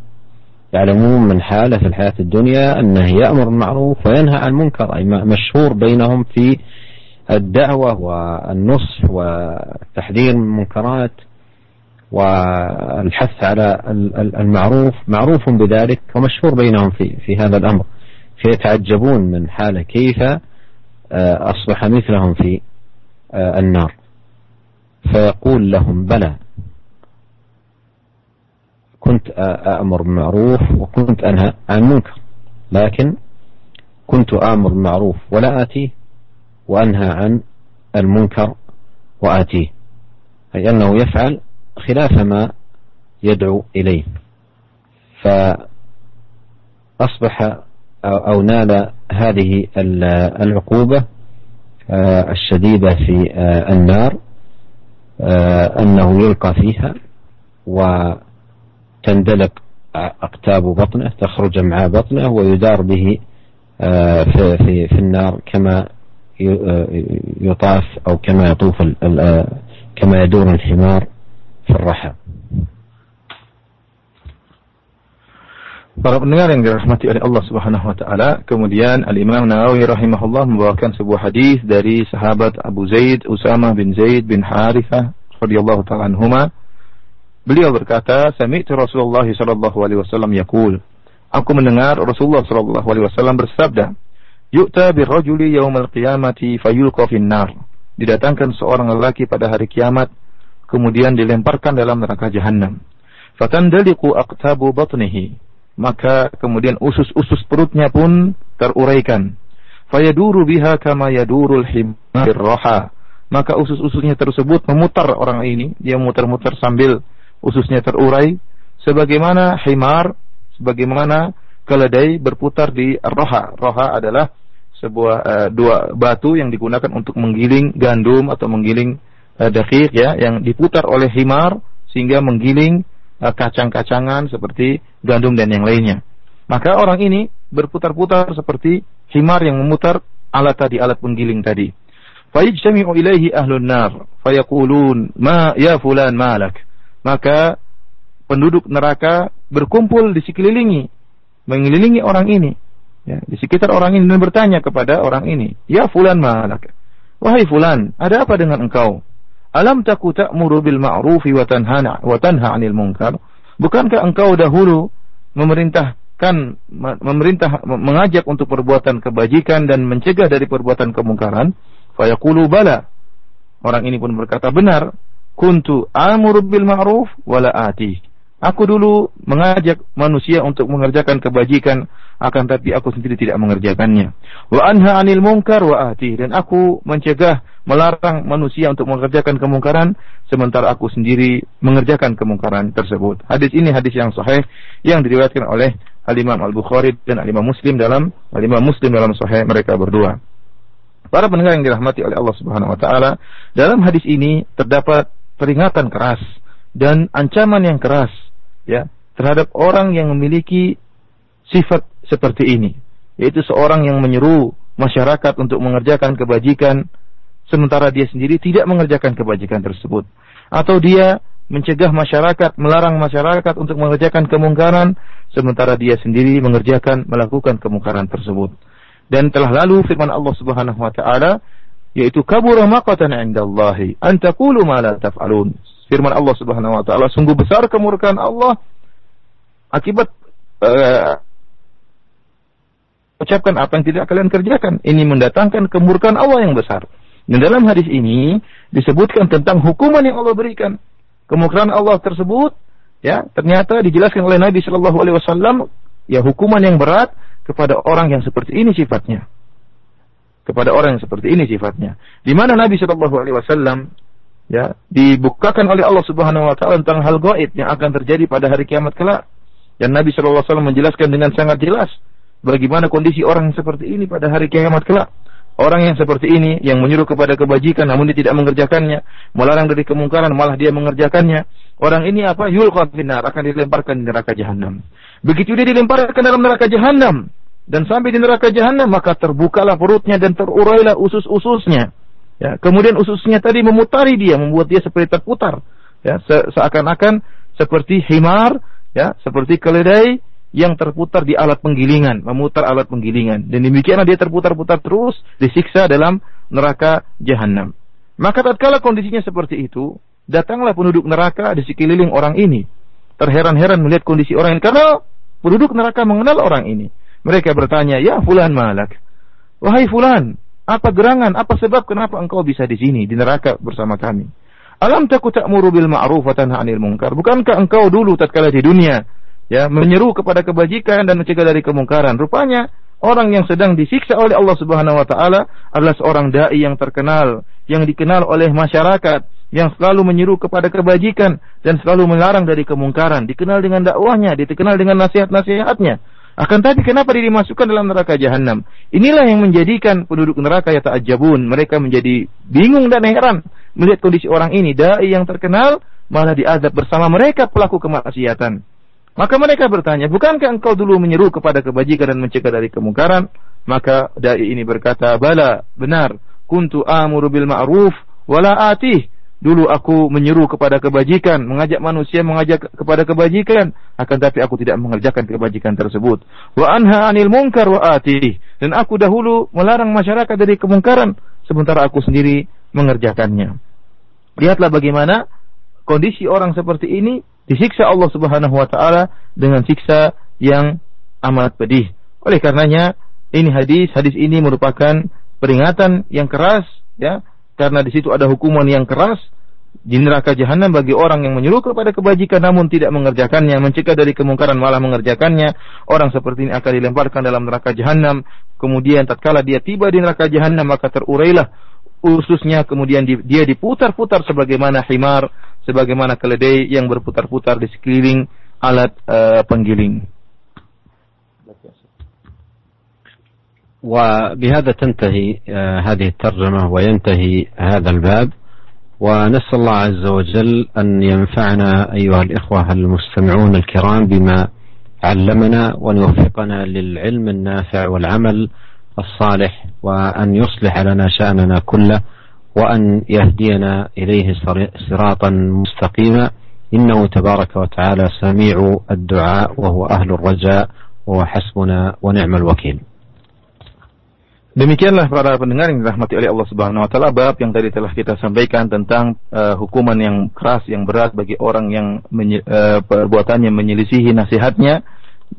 يعلمون 0.73 1.21
من 1.21 1.41
حالة 1.41 1.77
في 1.77 1.87
الحياة 1.87 2.13
الدنيا 2.19 2.79
أنه 2.79 3.05
يأمر 3.05 3.45
بالمعروف 3.45 4.07
وينهى 4.07 4.35
عن 4.35 4.47
المنكر 4.47 4.95
أي 4.95 5.03
مشهور 5.03 5.73
بينهم 5.73 6.23
في 6.23 6.57
الدعوة 7.31 7.99
والنصح 7.99 9.09
وتحذير 9.09 10.35
من 10.35 10.43
المنكرات. 10.43 11.11
والحث 12.11 13.43
على 13.43 13.81
المعروف 14.39 14.93
معروف 15.07 15.49
بذلك 15.49 16.01
ومشهور 16.15 16.55
بينهم 16.55 16.89
في 16.89 17.15
في 17.15 17.37
هذا 17.37 17.57
الأمر. 17.57 17.85
فيتعجبون 18.41 19.21
من 19.21 19.49
حاله 19.49 19.81
كيف 19.81 20.21
آه، 21.11 21.51
أصبح 21.51 21.85
مثلهم 21.85 22.33
في 22.33 22.61
آه، 23.33 23.59
النار. 23.59 23.95
فيقول 25.11 25.71
لهم 25.71 26.05
بلى. 26.05 26.35
كنت 28.99 29.29
أأمر 29.37 30.01
بالمعروف 30.01 30.61
وكنت 30.77 31.23
أنهى 31.23 31.53
عن 31.69 31.79
المنكر. 31.79 32.19
لكن 32.71 33.15
كنت 34.07 34.33
آمر 34.33 34.69
بالمعروف 34.69 35.15
ولا 35.31 35.61
آتيه 35.61 35.89
وأنهى 36.67 37.09
عن 37.09 37.41
المنكر 37.95 38.53
وآتيه. 39.21 39.67
أي 40.55 40.69
أنه 40.69 40.95
يفعل 40.95 41.39
خلاف 41.87 42.11
ما 42.11 42.51
يدعو 43.23 43.63
إليه. 43.75 44.03
فأصبح 46.99 47.57
أو 48.05 48.41
نال 48.41 48.89
هذه 49.11 49.67
العقوبة 50.41 51.03
آه، 51.89 52.31
الشديدة 52.31 52.89
في 52.89 53.31
آه، 53.33 53.73
النار 53.73 54.17
آه، 55.21 55.81
أنه 55.81 56.23
يلقى 56.23 56.53
فيها 56.53 56.93
و 57.67 58.11
تندلق 59.03 59.51
أقتاب 59.95 60.63
بطنه 60.63 61.11
تخرج 61.21 61.59
مع 61.59 61.87
بطنه 61.87 62.29
ويدار 62.29 62.81
به 62.81 63.17
في, 64.33 64.57
في, 64.57 64.87
في 64.87 64.99
النار 64.99 65.41
كما 65.45 65.87
يطاف 67.41 67.83
أو 68.07 68.17
كما 68.17 68.49
يطوف 68.49 68.81
كما 69.95 70.23
يدور 70.23 70.53
الحمار 70.53 71.07
في 71.66 71.72
الرحى 71.72 72.12
Para 75.96 76.20
pendengar 76.20 76.52
yang 76.52 76.60
dirahmati 76.60 77.08
oleh 77.08 77.24
Allah 77.24 77.42
Subhanahu 77.48 77.88
wa 77.88 77.96
taala, 77.96 78.44
kemudian 78.44 79.00
Al-Imam 79.08 79.48
Nawawi 79.48 79.80
rahimahullah 79.88 80.44
membawakan 80.44 80.92
sebuah 80.92 81.32
hadis 81.32 81.64
dari 81.64 82.04
sahabat 82.12 82.60
Abu 82.60 82.84
Zaid 82.84 83.24
Usama 83.24 83.72
bin 83.72 83.96
Zaid 83.96 84.28
bin 84.28 84.44
Harithah 84.44 85.16
radhiyallahu 85.40 85.88
taala 85.88 86.12
anhuma 86.12 86.52
Beliau 87.46 87.70
berkata, 87.70 88.34
"Sami'tu 88.34 88.74
Rasulullah 88.74 89.22
sallallahu 89.22 89.78
alaihi 89.78 90.02
wasallam 90.02 90.34
yaqul." 90.34 90.82
Aku 91.30 91.50
mendengar 91.54 91.94
Rasulullah 91.94 92.42
sallallahu 92.42 92.82
alaihi 92.90 93.06
wasallam 93.06 93.38
bersabda, 93.38 93.94
"Yu'ta 94.50 94.90
birrajuli 94.90 95.54
yaumal 95.54 95.86
qiyamati 95.86 96.58
fayulqa 96.58 97.06
nar." 97.22 97.54
Didatangkan 97.94 98.50
seorang 98.58 98.90
lelaki 98.98 99.30
pada 99.30 99.46
hari 99.46 99.70
kiamat, 99.70 100.10
kemudian 100.71 101.19
dilemparkan 101.19 101.75
dalam 101.75 101.99
neraka 101.99 102.31
jahanam. 102.31 102.79
Fatandaliqu 103.35 104.15
aqtabu 104.15 104.71
batnihi. 104.71 105.35
Maka 105.75 106.31
kemudian 106.39 106.79
usus-usus 106.79 107.43
perutnya 107.51 107.91
pun 107.91 108.31
teruraikan. 108.55 109.35
Fayaduru 109.91 110.47
biha 110.47 110.79
kama 110.79 111.11
yadurul 111.11 111.67
himar 111.67 112.31
raha. 112.31 112.95
maka 113.31 113.55
usus-ususnya 113.55 114.19
tersebut 114.19 114.67
memutar 114.67 115.07
orang 115.15 115.47
ini, 115.47 115.71
dia 115.79 115.95
muter-muter 115.95 116.51
sambil 116.59 116.99
ususnya 117.39 117.79
terurai 117.79 118.35
sebagaimana 118.83 119.55
himar, 119.63 120.19
sebagaimana 120.59 121.31
keledai 121.63 122.19
berputar 122.19 122.75
di 122.75 122.99
roha. 122.99 123.55
Roha 123.55 123.95
adalah 123.95 124.35
sebuah 124.83 125.17
uh, 125.23 125.47
dua 125.47 125.95
batu 125.95 126.35
yang 126.35 126.51
digunakan 126.51 126.91
untuk 126.91 127.15
menggiling 127.15 127.71
gandum 127.77 128.27
atau 128.33 128.51
menggiling 128.51 128.99
uh, 129.39 129.49
ya 129.91 130.17
yang 130.17 130.41
diputar 130.41 130.83
oleh 130.83 131.07
himar 131.11 131.61
sehingga 131.91 132.19
menggiling 132.19 132.83
uh, 133.21 133.33
kacang-kacangan 133.35 134.31
seperti 134.31 134.81
gandum 135.05 135.37
dan 135.37 135.51
yang 135.51 135.63
lainnya. 135.63 136.03
Maka 136.49 136.75
orang 136.75 136.99
ini 136.99 137.21
berputar-putar 137.51 138.35
seperti 138.35 138.83
himar 139.15 139.43
yang 139.43 139.59
memutar 139.59 140.03
alat 140.31 140.55
tadi, 140.55 140.79
alat 140.79 140.99
penggiling 140.99 141.39
tadi. 141.39 141.71
Fayajtami'u 142.31 142.91
ilaihi 142.95 143.31
ahlun 143.35 143.67
nar 143.67 144.07
fayaqulun 144.23 145.15
ma 145.19 145.51
ya 145.59 145.79
fulan 145.79 146.15
malak. 146.15 146.63
Maka 147.03 147.59
penduduk 148.27 148.67
neraka 148.71 149.31
berkumpul 149.51 150.15
di 150.15 150.23
sekelilingi 150.23 150.87
mengelilingi 151.51 151.99
orang 151.99 152.31
ini 152.31 152.51
ya, 153.03 153.19
di 153.19 153.35
sekitar 153.35 153.67
orang 153.73 153.99
ini 153.99 154.07
dan 154.07 154.19
bertanya 154.21 154.59
kepada 154.63 155.03
orang 155.03 155.27
ini, 155.27 155.59
"Ya 155.67 155.91
fulan 155.91 156.23
malak?" 156.23 156.71
Wahai 157.21 157.45
fulan, 157.45 157.93
ada 158.01 158.25
apa 158.25 158.33
dengan 158.39 158.65
engkau? 158.65 159.05
Alam 159.51 159.83
taku 159.83 160.15
ta'muru 160.15 160.63
bil 160.63 160.79
ma'rufi 160.79 161.35
wa 161.35 161.43
tanha 161.43 161.99
wa 161.99 162.17
tanha 162.19 162.55
'anil 162.55 162.71
munkar? 162.71 163.19
Bukankah 163.59 163.99
engkau 163.99 164.39
dahulu 164.39 164.87
memerintahkan 165.35 166.35
memerintah 167.03 167.61
mengajak 167.67 168.23
untuk 168.25 168.47
perbuatan 168.47 169.03
kebajikan 169.03 169.67
dan 169.67 169.83
mencegah 169.83 170.31
dari 170.31 170.47
perbuatan 170.47 170.95
kemungkaran? 170.95 171.51
Fayaqulu 171.99 172.47
bala. 172.47 172.87
Orang 173.61 173.85
ini 173.85 174.01
pun 174.01 174.15
berkata, 174.17 174.49
benar. 174.49 174.95
Kuntu 175.35 175.87
amuru 175.93 176.43
bil 176.43 176.65
ma'ruf 176.67 177.07
wala 177.27 177.51
ati. 177.51 178.10
Aku 178.41 178.65
dulu 178.65 179.13
mengajak 179.21 179.85
manusia 179.93 180.41
untuk 180.41 180.65
mengerjakan 180.65 181.21
kebajikan, 181.21 181.85
akan 182.17 182.43
tapi 182.49 182.73
aku 182.73 182.89
sendiri 182.89 183.13
tidak 183.13 183.37
mengerjakannya. 183.37 184.17
Wa 184.49 184.65
anha 184.65 184.97
anil 184.97 185.21
munkar 185.21 185.61
wa 185.61 185.93
ati. 185.93 186.17
Dan 186.17 186.33
aku 186.33 186.81
mencegah, 186.81 187.45
melarang 187.69 188.25
manusia 188.25 188.73
untuk 188.73 188.89
mengerjakan 188.89 189.37
kemungkaran, 189.37 189.93
sementara 190.25 190.73
aku 190.73 190.89
sendiri 190.89 191.45
mengerjakan 191.61 192.17
kemungkaran 192.17 192.73
tersebut. 192.73 193.21
Hadis 193.29 193.53
ini 193.53 193.69
hadis 193.69 193.93
yang 193.93 194.09
sahih 194.09 194.41
yang 194.81 195.05
diriwayatkan 195.05 195.45
oleh 195.45 195.77
Al-Imam 196.09 196.41
Al-Bukhari 196.41 196.97
dan 197.05 197.21
Al-Imam 197.21 197.45
Muslim 197.45 197.77
dalam 197.77 198.09
Al-Imam 198.33 198.65
Muslim 198.65 198.89
dalam 198.89 199.13
sahih 199.13 199.45
mereka 199.45 199.77
berdua. 199.77 200.17
Para 201.13 201.29
pendengar 201.29 201.53
yang 201.53 201.65
dirahmati 201.67 202.01
oleh 202.01 202.17
Allah 202.17 202.35
Subhanahu 202.41 202.73
wa 202.73 202.79
taala, 202.81 203.21
dalam 203.53 203.85
hadis 203.85 204.01
ini 204.09 204.49
terdapat 204.57 205.13
peringatan 205.37 205.93
keras 205.93 206.23
dan 206.73 207.05
ancaman 207.13 207.61
yang 207.67 207.77
keras 207.77 208.09
ya 208.65 208.87
terhadap 209.17 209.51
orang 209.53 209.93
yang 209.93 210.09
memiliki 210.09 210.79
sifat 211.51 211.83
seperti 212.07 212.57
ini, 212.57 212.71
yaitu 213.19 213.43
seorang 213.43 213.85
yang 213.85 213.99
menyeru 213.99 214.55
masyarakat 214.79 215.37
untuk 215.37 215.59
mengerjakan 215.59 216.15
kebajikan 216.15 216.87
sementara 217.51 217.91
dia 217.91 218.07
sendiri 218.07 218.39
tidak 218.39 218.63
mengerjakan 218.65 219.13
kebajikan 219.13 219.59
tersebut. 219.59 220.07
Atau 220.47 220.79
dia 220.79 221.19
mencegah 221.51 221.91
masyarakat, 221.91 222.55
melarang 222.55 222.95
masyarakat 222.95 223.55
untuk 223.59 223.75
mengerjakan 223.75 224.31
kemungkaran 224.31 224.95
sementara 225.35 225.75
dia 225.75 225.99
sendiri 225.99 226.39
mengerjakan 226.39 227.03
melakukan 227.07 227.59
kemungkaran 227.59 228.07
tersebut. 228.07 228.55
Dan 229.11 229.27
telah 229.27 229.51
lalu 229.63 229.83
firman 229.83 230.07
Allah 230.07 230.31
Subhanahu 230.39 230.79
wa 230.79 230.91
taala 230.95 231.43
yaitu 231.91 232.23
kabura 232.23 232.63
maqatan 232.63 233.11
indallahi 233.11 233.99
an 233.99 234.15
taqulu 234.15 234.63
ma 234.63 234.79
la 234.79 234.95
taf'alun. 234.95 235.51
Firman 235.91 236.15
Allah 236.15 236.31
Subhanahu 236.39 236.79
wa 236.79 236.83
taala 236.87 237.11
sungguh 237.11 237.35
besar 237.35 237.67
kemurkaan 237.67 238.15
Allah 238.15 238.55
akibat 239.67 240.07
uh, 240.63 241.19
ucapkan 243.19 243.59
apa 243.59 243.75
yang 243.75 243.83
tidak 243.83 244.07
kalian 244.07 244.31
kerjakan. 244.31 244.79
Ini 244.87 245.03
mendatangkan 245.03 245.67
kemurkaan 245.67 246.15
Allah 246.15 246.47
yang 246.47 246.55
besar. 246.55 246.87
Dan 247.27 247.43
dalam 247.43 247.67
hadis 247.67 247.91
ini 247.91 248.39
disebutkan 248.71 249.27
tentang 249.27 249.59
hukuman 249.59 249.99
yang 249.99 250.15
Allah 250.23 250.31
berikan. 250.31 250.79
Kemurkaan 251.27 251.67
Allah 251.67 251.99
tersebut 251.99 252.55
ya 253.03 253.27
ternyata 253.35 253.83
dijelaskan 253.83 254.23
oleh 254.23 254.39
Nabi 254.39 254.63
Shallallahu 254.63 254.95
alaihi 254.95 255.15
wasallam 255.19 255.67
ya 256.07 256.23
hukuman 256.23 256.63
yang 256.63 256.79
berat 256.79 257.11
kepada 257.43 257.75
orang 257.83 258.15
yang 258.15 258.23
seperti 258.23 258.55
ini 258.55 258.71
sifatnya. 258.71 259.27
Kepada 260.47 260.71
orang 260.71 260.97
yang 260.97 261.03
seperti 261.03 261.35
ini 261.35 261.45
sifatnya. 261.45 261.99
Di 262.23 262.31
mana 262.31 262.57
Nabi 262.57 262.79
Shallallahu 262.79 263.13
Alaihi 263.13 263.35
Wasallam 263.37 263.93
ya 264.51 264.75
dibukakan 264.91 265.63
oleh 265.71 265.87
Allah 265.87 266.03
Subhanahu 266.03 266.51
Wa 266.51 266.55
Taala 266.59 266.83
tentang 266.83 266.99
hal 267.07 267.23
gaib 267.23 267.55
yang 267.55 267.71
akan 267.71 267.89
terjadi 268.03 268.27
pada 268.27 268.51
hari 268.51 268.67
kiamat 268.67 268.91
kelak. 268.99 269.23
Dan 269.79 269.95
Nabi 269.95 270.11
Shallallahu 270.11 270.43
Alaihi 270.43 270.51
Wasallam 270.51 270.67
menjelaskan 270.69 271.07
dengan 271.09 271.31
sangat 271.33 271.57
jelas 271.63 271.89
bagaimana 272.43 272.91
kondisi 272.91 273.23
orang 273.23 273.49
yang 273.49 273.57
seperti 273.57 273.87
ini 273.87 274.05
pada 274.05 274.27
hari 274.27 274.51
kiamat 274.51 274.83
kelak. 274.83 275.09
Orang 275.59 275.83
yang 275.83 275.95
seperti 275.99 276.31
ini 276.31 276.57
yang 276.63 276.79
menyuruh 276.79 277.05
kepada 277.05 277.37
kebajikan 277.37 277.85
namun 277.85 278.09
dia 278.09 278.23
tidak 278.23 278.33
mengerjakannya, 278.39 279.03
melarang 279.35 279.67
dari 279.69 279.83
kemungkaran 279.83 280.31
malah 280.33 280.57
dia 280.57 280.73
mengerjakannya. 280.73 281.47
Orang 281.81 282.07
ini 282.07 282.25
apa? 282.25 282.49
Yulqa 282.49 282.89
finnar 282.89 283.21
akan 283.25 283.41
dilemparkan 283.45 283.99
di 284.01 284.03
neraka 284.05 284.31
jahanam. 284.33 284.81
Begitu 285.21 285.53
dia 285.53 285.67
dilemparkan 285.67 286.21
dalam 286.23 286.41
neraka 286.41 286.65
jahanam 286.65 287.29
dan 287.69 287.85
sampai 287.85 288.09
di 288.09 288.19
neraka 288.19 288.49
jahanam 288.49 288.89
maka 288.89 289.13
terbukalah 289.13 289.77
perutnya 289.77 290.17
dan 290.17 290.33
terurailah 290.33 290.97
usus-ususnya. 290.97 291.93
Ya, 292.41 292.57
kemudian 292.57 292.97
ususnya 292.97 293.37
tadi 293.37 293.61
memutari 293.61 294.17
dia, 294.17 294.33
membuat 294.33 294.65
dia 294.65 294.81
seperti 294.81 295.13
terputar. 295.13 295.61
Ya, 296.01 296.17
se 296.25 296.49
seakan-akan 296.57 297.21
seperti 297.53 298.01
himar, 298.09 298.57
ya, 298.97 299.13
seperti 299.21 299.61
keledai 299.61 300.17
yang 300.49 300.73
terputar 300.73 301.21
di 301.21 301.37
alat 301.37 301.61
penggilingan, 301.61 302.25
memutar 302.25 302.65
alat 302.65 302.89
penggilingan. 302.89 303.45
Dan 303.45 303.61
demikianlah 303.61 304.09
dia 304.09 304.17
terputar-putar 304.17 304.81
terus 304.81 305.13
disiksa 305.37 305.85
dalam 305.85 306.17
neraka 306.49 307.05
jahanam. 307.21 307.77
Maka 308.17 308.41
tatkala 308.41 308.81
kondisinya 308.81 309.21
seperti 309.21 309.61
itu, 309.61 310.01
datanglah 310.25 310.73
penduduk 310.73 311.05
neraka 311.05 311.53
di 311.53 311.61
sekeliling 311.61 312.09
orang 312.09 312.41
ini. 312.41 312.65
Terheran-heran 313.21 313.85
melihat 313.85 314.01
kondisi 314.01 314.33
orang 314.33 314.57
ini 314.57 314.61
karena 314.65 314.97
penduduk 315.45 315.77
neraka 315.77 316.09
mengenal 316.09 316.41
orang 316.41 316.65
ini. 316.65 316.89
Mereka 317.21 317.53
bertanya, 317.53 318.01
"Ya 318.01 318.17
fulan 318.17 318.49
malak?" 318.49 318.97
Wahai 319.61 319.85
fulan, 319.85 320.41
apa 320.65 320.89
gerangan, 320.93 321.33
apa 321.33 321.57
sebab 321.57 321.83
kenapa 321.89 322.21
engkau 322.21 322.45
bisa 322.45 322.69
di 322.69 322.77
sini 322.77 323.09
di 323.09 323.17
neraka 323.17 323.57
bersama 323.57 323.97
kami? 323.97 324.29
Alam 324.81 325.05
taku 325.05 325.29
ta'muru 325.29 325.69
bil 325.69 325.85
ma'ruf 325.85 326.25
wa 326.25 326.33
tanha 326.33 326.57
'anil 326.61 326.81
munkar? 326.81 327.13
Bukankah 327.13 327.57
engkau 327.57 327.89
dulu 327.93 328.17
tatkala 328.17 328.49
di 328.49 328.65
dunia 328.65 329.05
ya 329.51 329.67
menyeru 329.67 330.15
kepada 330.15 330.47
kebajikan 330.47 331.03
dan 331.03 331.19
mencegah 331.19 331.43
dari 331.43 331.59
kemungkaran. 331.59 332.15
Rupanya 332.15 332.71
orang 333.03 333.35
yang 333.35 333.43
sedang 333.51 333.75
disiksa 333.75 334.15
oleh 334.15 334.39
Allah 334.39 334.55
Subhanahu 334.55 334.95
wa 334.95 335.03
taala 335.03 335.51
adalah 335.75 335.93
seorang 335.99 336.31
dai 336.31 336.55
yang 336.55 336.79
terkenal, 336.79 337.43
yang 337.67 337.83
dikenal 337.83 338.23
oleh 338.23 338.47
masyarakat, 338.47 339.27
yang 339.51 339.75
selalu 339.75 340.07
menyeru 340.07 340.39
kepada 340.39 340.71
kebajikan 340.71 341.43
dan 341.59 341.75
selalu 341.83 342.15
melarang 342.15 342.47
dari 342.47 342.63
kemungkaran, 342.63 343.27
dikenal 343.27 343.59
dengan 343.59 343.83
dakwahnya, 343.83 344.39
dikenal 344.39 344.79
dengan 344.79 345.03
nasihat-nasihatnya. 345.03 345.99
Akan 346.39 346.63
tapi 346.63 346.81
kenapa 346.81 347.11
dia 347.11 347.27
dimasukkan 347.27 347.67
dalam 347.67 347.91
neraka 347.91 348.15
jahanam? 348.15 348.63
Inilah 348.89 349.27
yang 349.27 349.43
menjadikan 349.43 350.07
penduduk 350.07 350.39
neraka 350.39 350.71
ya 350.71 350.79
ta'ajabun. 350.79 351.43
Mereka 351.43 351.77
menjadi 351.83 352.31
bingung 352.47 352.87
dan 352.87 353.03
heran 353.03 353.43
melihat 353.75 353.99
kondisi 353.99 354.31
orang 354.31 354.55
ini. 354.55 354.71
Dai 354.71 355.11
yang 355.11 355.27
terkenal 355.27 355.83
malah 356.07 356.31
diadab 356.31 356.71
bersama 356.71 357.11
mereka 357.11 357.51
pelaku 357.51 357.83
kemaksiatan. 357.83 358.63
Maka 359.11 359.35
mereka 359.35 359.67
bertanya, 359.67 360.07
bukankah 360.07 360.55
engkau 360.55 360.71
dulu 360.71 360.95
menyeru 360.95 361.27
kepada 361.35 361.59
kebajikan 361.59 362.15
dan 362.15 362.19
mencegah 362.23 362.47
dari 362.47 362.71
kemungkaran? 362.71 363.27
Maka 363.67 364.15
dai 364.15 364.39
ini 364.39 364.63
berkata, 364.63 365.19
bala, 365.19 365.67
benar. 365.75 366.15
Kuntu 366.47 366.83
amuru 366.87 367.27
bil 367.27 367.47
ma'ruf 367.47 367.91
wala 368.23 368.71
atih. 368.71 369.10
Dulu 369.41 369.65
aku 369.65 370.05
menyeru 370.13 370.45
kepada 370.45 370.77
kebajikan, 370.77 371.41
mengajak 371.41 371.81
manusia 371.81 372.21
mengajak 372.21 372.61
kepada 372.77 373.09
kebajikan, 373.09 373.73
akan 373.97 374.17
tapi 374.21 374.37
aku 374.37 374.53
tidak 374.61 374.77
mengerjakan 374.77 375.25
kebajikan 375.25 375.73
tersebut. 375.73 376.21
Wa 376.53 376.77
anha 376.77 377.09
anil 377.09 377.33
munkar 377.33 377.65
wa 377.65 377.81
atih. 377.81 378.37
Dan 378.61 378.77
aku 378.77 379.01
dahulu 379.01 379.49
melarang 379.49 379.89
masyarakat 379.97 380.37
dari 380.37 380.61
kemungkaran, 380.61 381.17
sementara 381.49 381.89
aku 381.89 382.05
sendiri 382.05 382.45
mengerjakannya. 382.69 383.57
Lihatlah 384.37 384.69
bagaimana 384.69 385.25
kondisi 385.89 386.29
orang 386.29 386.53
seperti 386.53 386.85
ini 386.85 387.25
disiksa 387.49 387.89
Allah 387.89 388.13
Subhanahu 388.13 388.53
wa 388.53 388.69
taala 388.69 389.09
dengan 389.33 389.65
siksa 389.65 390.13
yang 390.37 390.77
amat 391.25 391.57
pedih. 391.57 391.89
Oleh 392.21 392.37
karenanya 392.37 392.93
ini 393.33 393.49
hadis 393.49 393.89
hadis 393.97 394.13
ini 394.13 394.37
merupakan 394.37 395.09
peringatan 395.41 396.05
yang 396.13 396.29
keras 396.29 396.69
ya 397.01 397.25
karena 397.61 397.85
di 397.85 397.93
situ 397.93 398.09
ada 398.09 398.25
hukuman 398.25 398.65
yang 398.65 398.89
keras 398.89 399.21
di 399.81 399.97
neraka 399.97 400.33
jahanam 400.33 400.73
bagi 400.73 400.91
orang 400.91 401.25
yang 401.25 401.33
menyuruh 401.37 401.61
kepada 401.61 401.93
kebajikan 401.93 402.41
namun 402.41 402.67
tidak 402.67 402.89
mengerjakannya, 402.89 403.55
mencegah 403.61 403.93
dari 403.93 404.11
kemungkaran 404.17 404.57
malah 404.57 404.81
mengerjakannya. 404.81 405.53
Orang 405.85 406.09
seperti 406.09 406.49
ini 406.49 406.53
akan 406.57 406.71
dilemparkan 406.81 407.21
dalam 407.21 407.45
neraka 407.45 407.71
jahanam. 407.71 408.25
Kemudian 408.57 409.05
tatkala 409.05 409.45
dia 409.45 409.61
tiba 409.61 409.89
di 409.93 410.01
neraka 410.01 410.25
jahanam 410.25 410.65
maka 410.65 410.89
terurailah 410.89 411.49
ususnya 412.01 412.65
kemudian 412.65 413.05
dia 413.05 413.45
diputar-putar 413.45 414.25
sebagaimana 414.25 414.81
himar, 414.89 415.29
sebagaimana 415.69 416.17
keledai 416.17 416.65
yang 416.65 416.89
berputar-putar 416.89 417.61
di 417.61 417.69
sekeliling 417.69 418.25
alat 418.57 418.93
uh, 419.05 419.45
penggiling. 419.45 420.09
وبهذا 423.83 424.71
تنتهي 424.71 425.39
هذه 425.85 426.07
الترجمة 426.07 426.71
وينتهي 426.71 427.45
هذا 427.57 427.89
الباب. 427.89 428.29
ونسأل 428.99 429.53
الله 429.53 429.77
عز 429.77 430.05
وجل 430.05 430.67
أن 430.77 431.03
ينفعنا 431.03 431.93
أيها 431.93 432.21
الإخوة 432.21 432.71
المستمعون 432.71 433.55
الكرام 433.55 434.07
بما 434.07 434.47
علمنا 435.03 435.75
وأن 435.77 435.97
يوفقنا 435.97 436.65
للعلم 436.65 437.29
النافع 437.29 437.87
والعمل 437.87 438.49
الصالح 438.99 439.65
وأن 439.83 440.35
يصلح 440.35 440.77
لنا 440.79 441.07
شأننا 441.09 441.59
كله 441.59 442.01
وأن 442.57 443.01
يهدينا 443.09 443.89
إليه 443.97 444.33
صراطا 444.89 445.29
مستقيما. 445.29 446.29
إنه 446.73 447.07
تبارك 447.07 447.55
وتعالى 447.55 448.05
سميع 448.21 448.77
الدعاء 448.91 449.61
وهو 449.61 449.85
أهل 449.85 450.13
الرجاء 450.13 450.69
وهو 451.07 451.25
حسبنا 451.25 451.95
ونعم 452.01 452.35
الوكيل. 452.35 452.79
Demikianlah 454.51 455.07
para 455.07 455.39
pendengar 455.39 455.71
yang 455.71 455.79
dirahmati 455.79 456.19
oleh 456.19 456.27
Allah 456.27 456.47
Subhanahu 456.51 456.83
wa 456.83 456.89
taala 456.91 457.15
bab 457.15 457.39
yang 457.39 457.55
tadi 457.55 457.71
telah 457.71 457.95
kita 457.95 458.19
sampaikan 458.19 458.67
tentang 458.67 459.15
uh, 459.31 459.55
hukuman 459.55 459.95
yang 459.95 460.27
keras 460.27 460.67
yang 460.67 460.83
berat 460.83 461.15
bagi 461.15 461.39
orang 461.39 461.71
yang 461.71 461.87
menye, 462.11 462.43
uh, 462.43 462.83
perbuatannya 462.83 463.47
menyelisihi 463.47 464.11
nasihatnya 464.11 464.83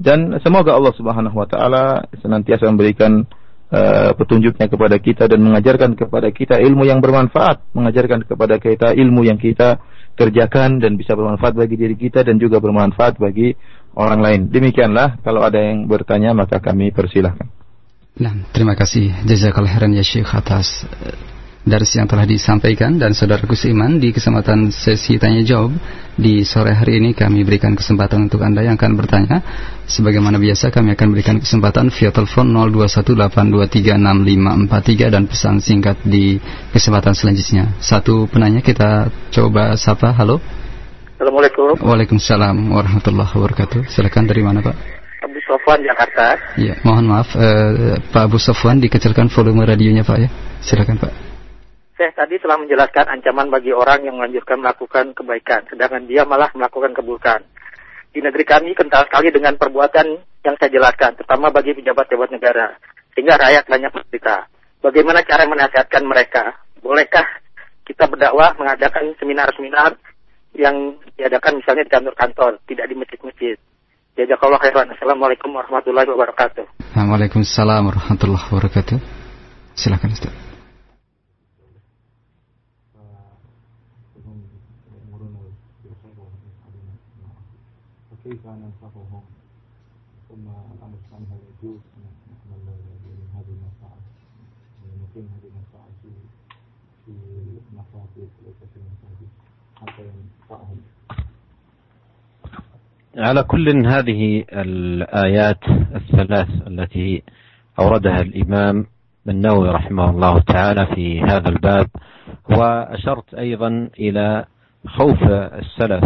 dan 0.00 0.40
semoga 0.40 0.72
Allah 0.72 0.96
Subhanahu 0.96 1.36
wa 1.36 1.44
taala 1.44 2.08
senantiasa 2.24 2.64
memberikan 2.72 3.28
uh, 3.68 4.16
petunjuknya 4.16 4.72
kepada 4.72 4.96
kita 4.96 5.28
dan 5.28 5.44
mengajarkan 5.44 5.92
kepada 5.92 6.32
kita 6.32 6.56
ilmu 6.64 6.88
yang 6.88 7.04
bermanfaat, 7.04 7.68
mengajarkan 7.76 8.24
kepada 8.24 8.56
kita 8.56 8.96
ilmu 8.96 9.28
yang 9.28 9.36
kita 9.36 9.76
kerjakan 10.16 10.80
dan 10.80 10.96
bisa 10.96 11.12
bermanfaat 11.12 11.52
bagi 11.52 11.76
diri 11.76 12.00
kita 12.00 12.24
dan 12.24 12.40
juga 12.40 12.64
bermanfaat 12.64 13.20
bagi 13.20 13.52
orang 13.92 14.24
lain. 14.24 14.40
Demikianlah 14.48 15.20
kalau 15.20 15.44
ada 15.44 15.60
yang 15.60 15.84
bertanya 15.84 16.32
maka 16.32 16.64
kami 16.64 16.96
persilahkan. 16.96 17.61
Nah, 18.12 18.44
terima 18.52 18.76
kasih 18.76 19.24
jazakallah 19.24 19.72
khairan 19.72 19.96
ya 19.96 20.04
Syekh 20.04 20.36
atas 20.36 20.84
eh, 20.84 21.16
dari 21.62 21.86
yang 21.96 22.10
telah 22.10 22.26
disampaikan 22.28 23.00
dan 23.00 23.16
saudaraku 23.16 23.56
seiman 23.56 23.96
di 23.96 24.12
kesempatan 24.12 24.68
sesi 24.74 25.16
tanya 25.16 25.40
jawab 25.46 25.72
di 26.18 26.44
sore 26.44 26.76
hari 26.76 27.00
ini 27.00 27.16
kami 27.16 27.40
berikan 27.46 27.72
kesempatan 27.72 28.28
untuk 28.28 28.44
Anda 28.44 28.60
yang 28.66 28.76
akan 28.76 28.92
bertanya 29.00 29.40
sebagaimana 29.88 30.36
biasa 30.36 30.68
kami 30.68 30.92
akan 30.92 31.08
berikan 31.14 31.40
kesempatan 31.40 31.88
via 31.88 32.12
telepon 32.12 32.52
0218236543 32.76 35.14
dan 35.14 35.24
pesan 35.24 35.64
singkat 35.64 35.96
di 36.04 36.36
kesempatan 36.74 37.16
selanjutnya. 37.16 37.72
Satu 37.80 38.28
penanya 38.28 38.60
kita 38.60 39.08
coba 39.32 39.72
sapa. 39.80 40.12
Halo. 40.12 40.36
Assalamualaikum. 41.16 41.80
Waalaikumsalam 41.80 42.76
warahmatullahi 42.76 43.32
wabarakatuh. 43.32 43.88
Silakan 43.88 44.28
dari 44.28 44.44
mana, 44.44 44.60
Pak? 44.60 45.01
Sofwan 45.52 45.84
Jakarta. 45.84 46.40
Iya, 46.56 46.80
mohon 46.80 47.12
maaf 47.12 47.36
uh, 47.36 48.00
Pak 48.08 48.24
Abu 48.24 48.40
Sofwan 48.40 48.80
dikecilkan 48.80 49.28
volume 49.28 49.68
radionya 49.68 50.00
Pak 50.00 50.16
ya. 50.16 50.28
Silakan 50.64 50.96
Pak. 50.96 51.12
Saya 52.00 52.08
tadi 52.16 52.40
telah 52.40 52.56
menjelaskan 52.56 53.04
ancaman 53.12 53.52
bagi 53.52 53.76
orang 53.76 54.08
yang 54.08 54.16
menganjurkan 54.16 54.64
melakukan 54.64 55.12
kebaikan, 55.12 55.68
sedangkan 55.68 56.08
dia 56.08 56.24
malah 56.24 56.48
melakukan 56.56 56.96
keburukan. 56.96 57.44
Di 58.16 58.24
negeri 58.24 58.48
kami 58.48 58.72
kental 58.72 59.04
sekali 59.04 59.28
dengan 59.28 59.60
perbuatan 59.60 60.06
yang 60.40 60.56
saya 60.56 60.72
jelaskan, 60.72 61.20
terutama 61.20 61.52
bagi 61.52 61.76
pejabat-pejabat 61.76 62.32
negara, 62.32 62.74
sehingga 63.12 63.36
rakyat 63.36 63.64
banyak 63.68 63.92
menderita. 63.92 64.36
Bagaimana 64.82 65.20
cara 65.22 65.44
menasihatkan 65.46 66.02
mereka? 66.08 66.58
Bolehkah 66.80 67.28
kita 67.84 68.08
berdakwah 68.08 68.56
mengadakan 68.56 69.14
seminar-seminar 69.20 69.94
yang 70.56 70.96
diadakan 71.14 71.60
misalnya 71.60 71.86
di 71.86 71.92
kantor-kantor, 71.92 72.58
tidak 72.66 72.86
di 72.88 72.94
masjid-masjid? 72.98 73.56
Jazakallah 74.12 74.60
khairan. 74.60 74.92
Assalamualaikum 74.92 75.48
warahmatullahi 75.56 76.04
wabarakatuh. 76.12 76.68
Waalaikumsalam 76.92 77.88
warahmatullahi 77.88 78.44
wabarakatuh. 78.52 79.00
Silakan 79.72 80.12
Ustaz. 80.12 80.52
على 103.16 103.42
كل 103.42 103.86
هذه 103.86 104.44
الآيات 104.52 105.68
الثلاث 105.94 106.48
التي 106.66 107.22
أوردها 107.78 108.20
الإمام 108.20 108.86
النووي 109.28 109.68
رحمه 109.68 110.10
الله 110.10 110.38
تعالى 110.38 110.86
في 110.86 111.20
هذا 111.20 111.48
الباب 111.48 111.86
وأشرت 112.50 113.34
أيضا 113.34 113.88
إلى 113.98 114.44
خوف 114.86 115.22
السلف. 115.32 116.04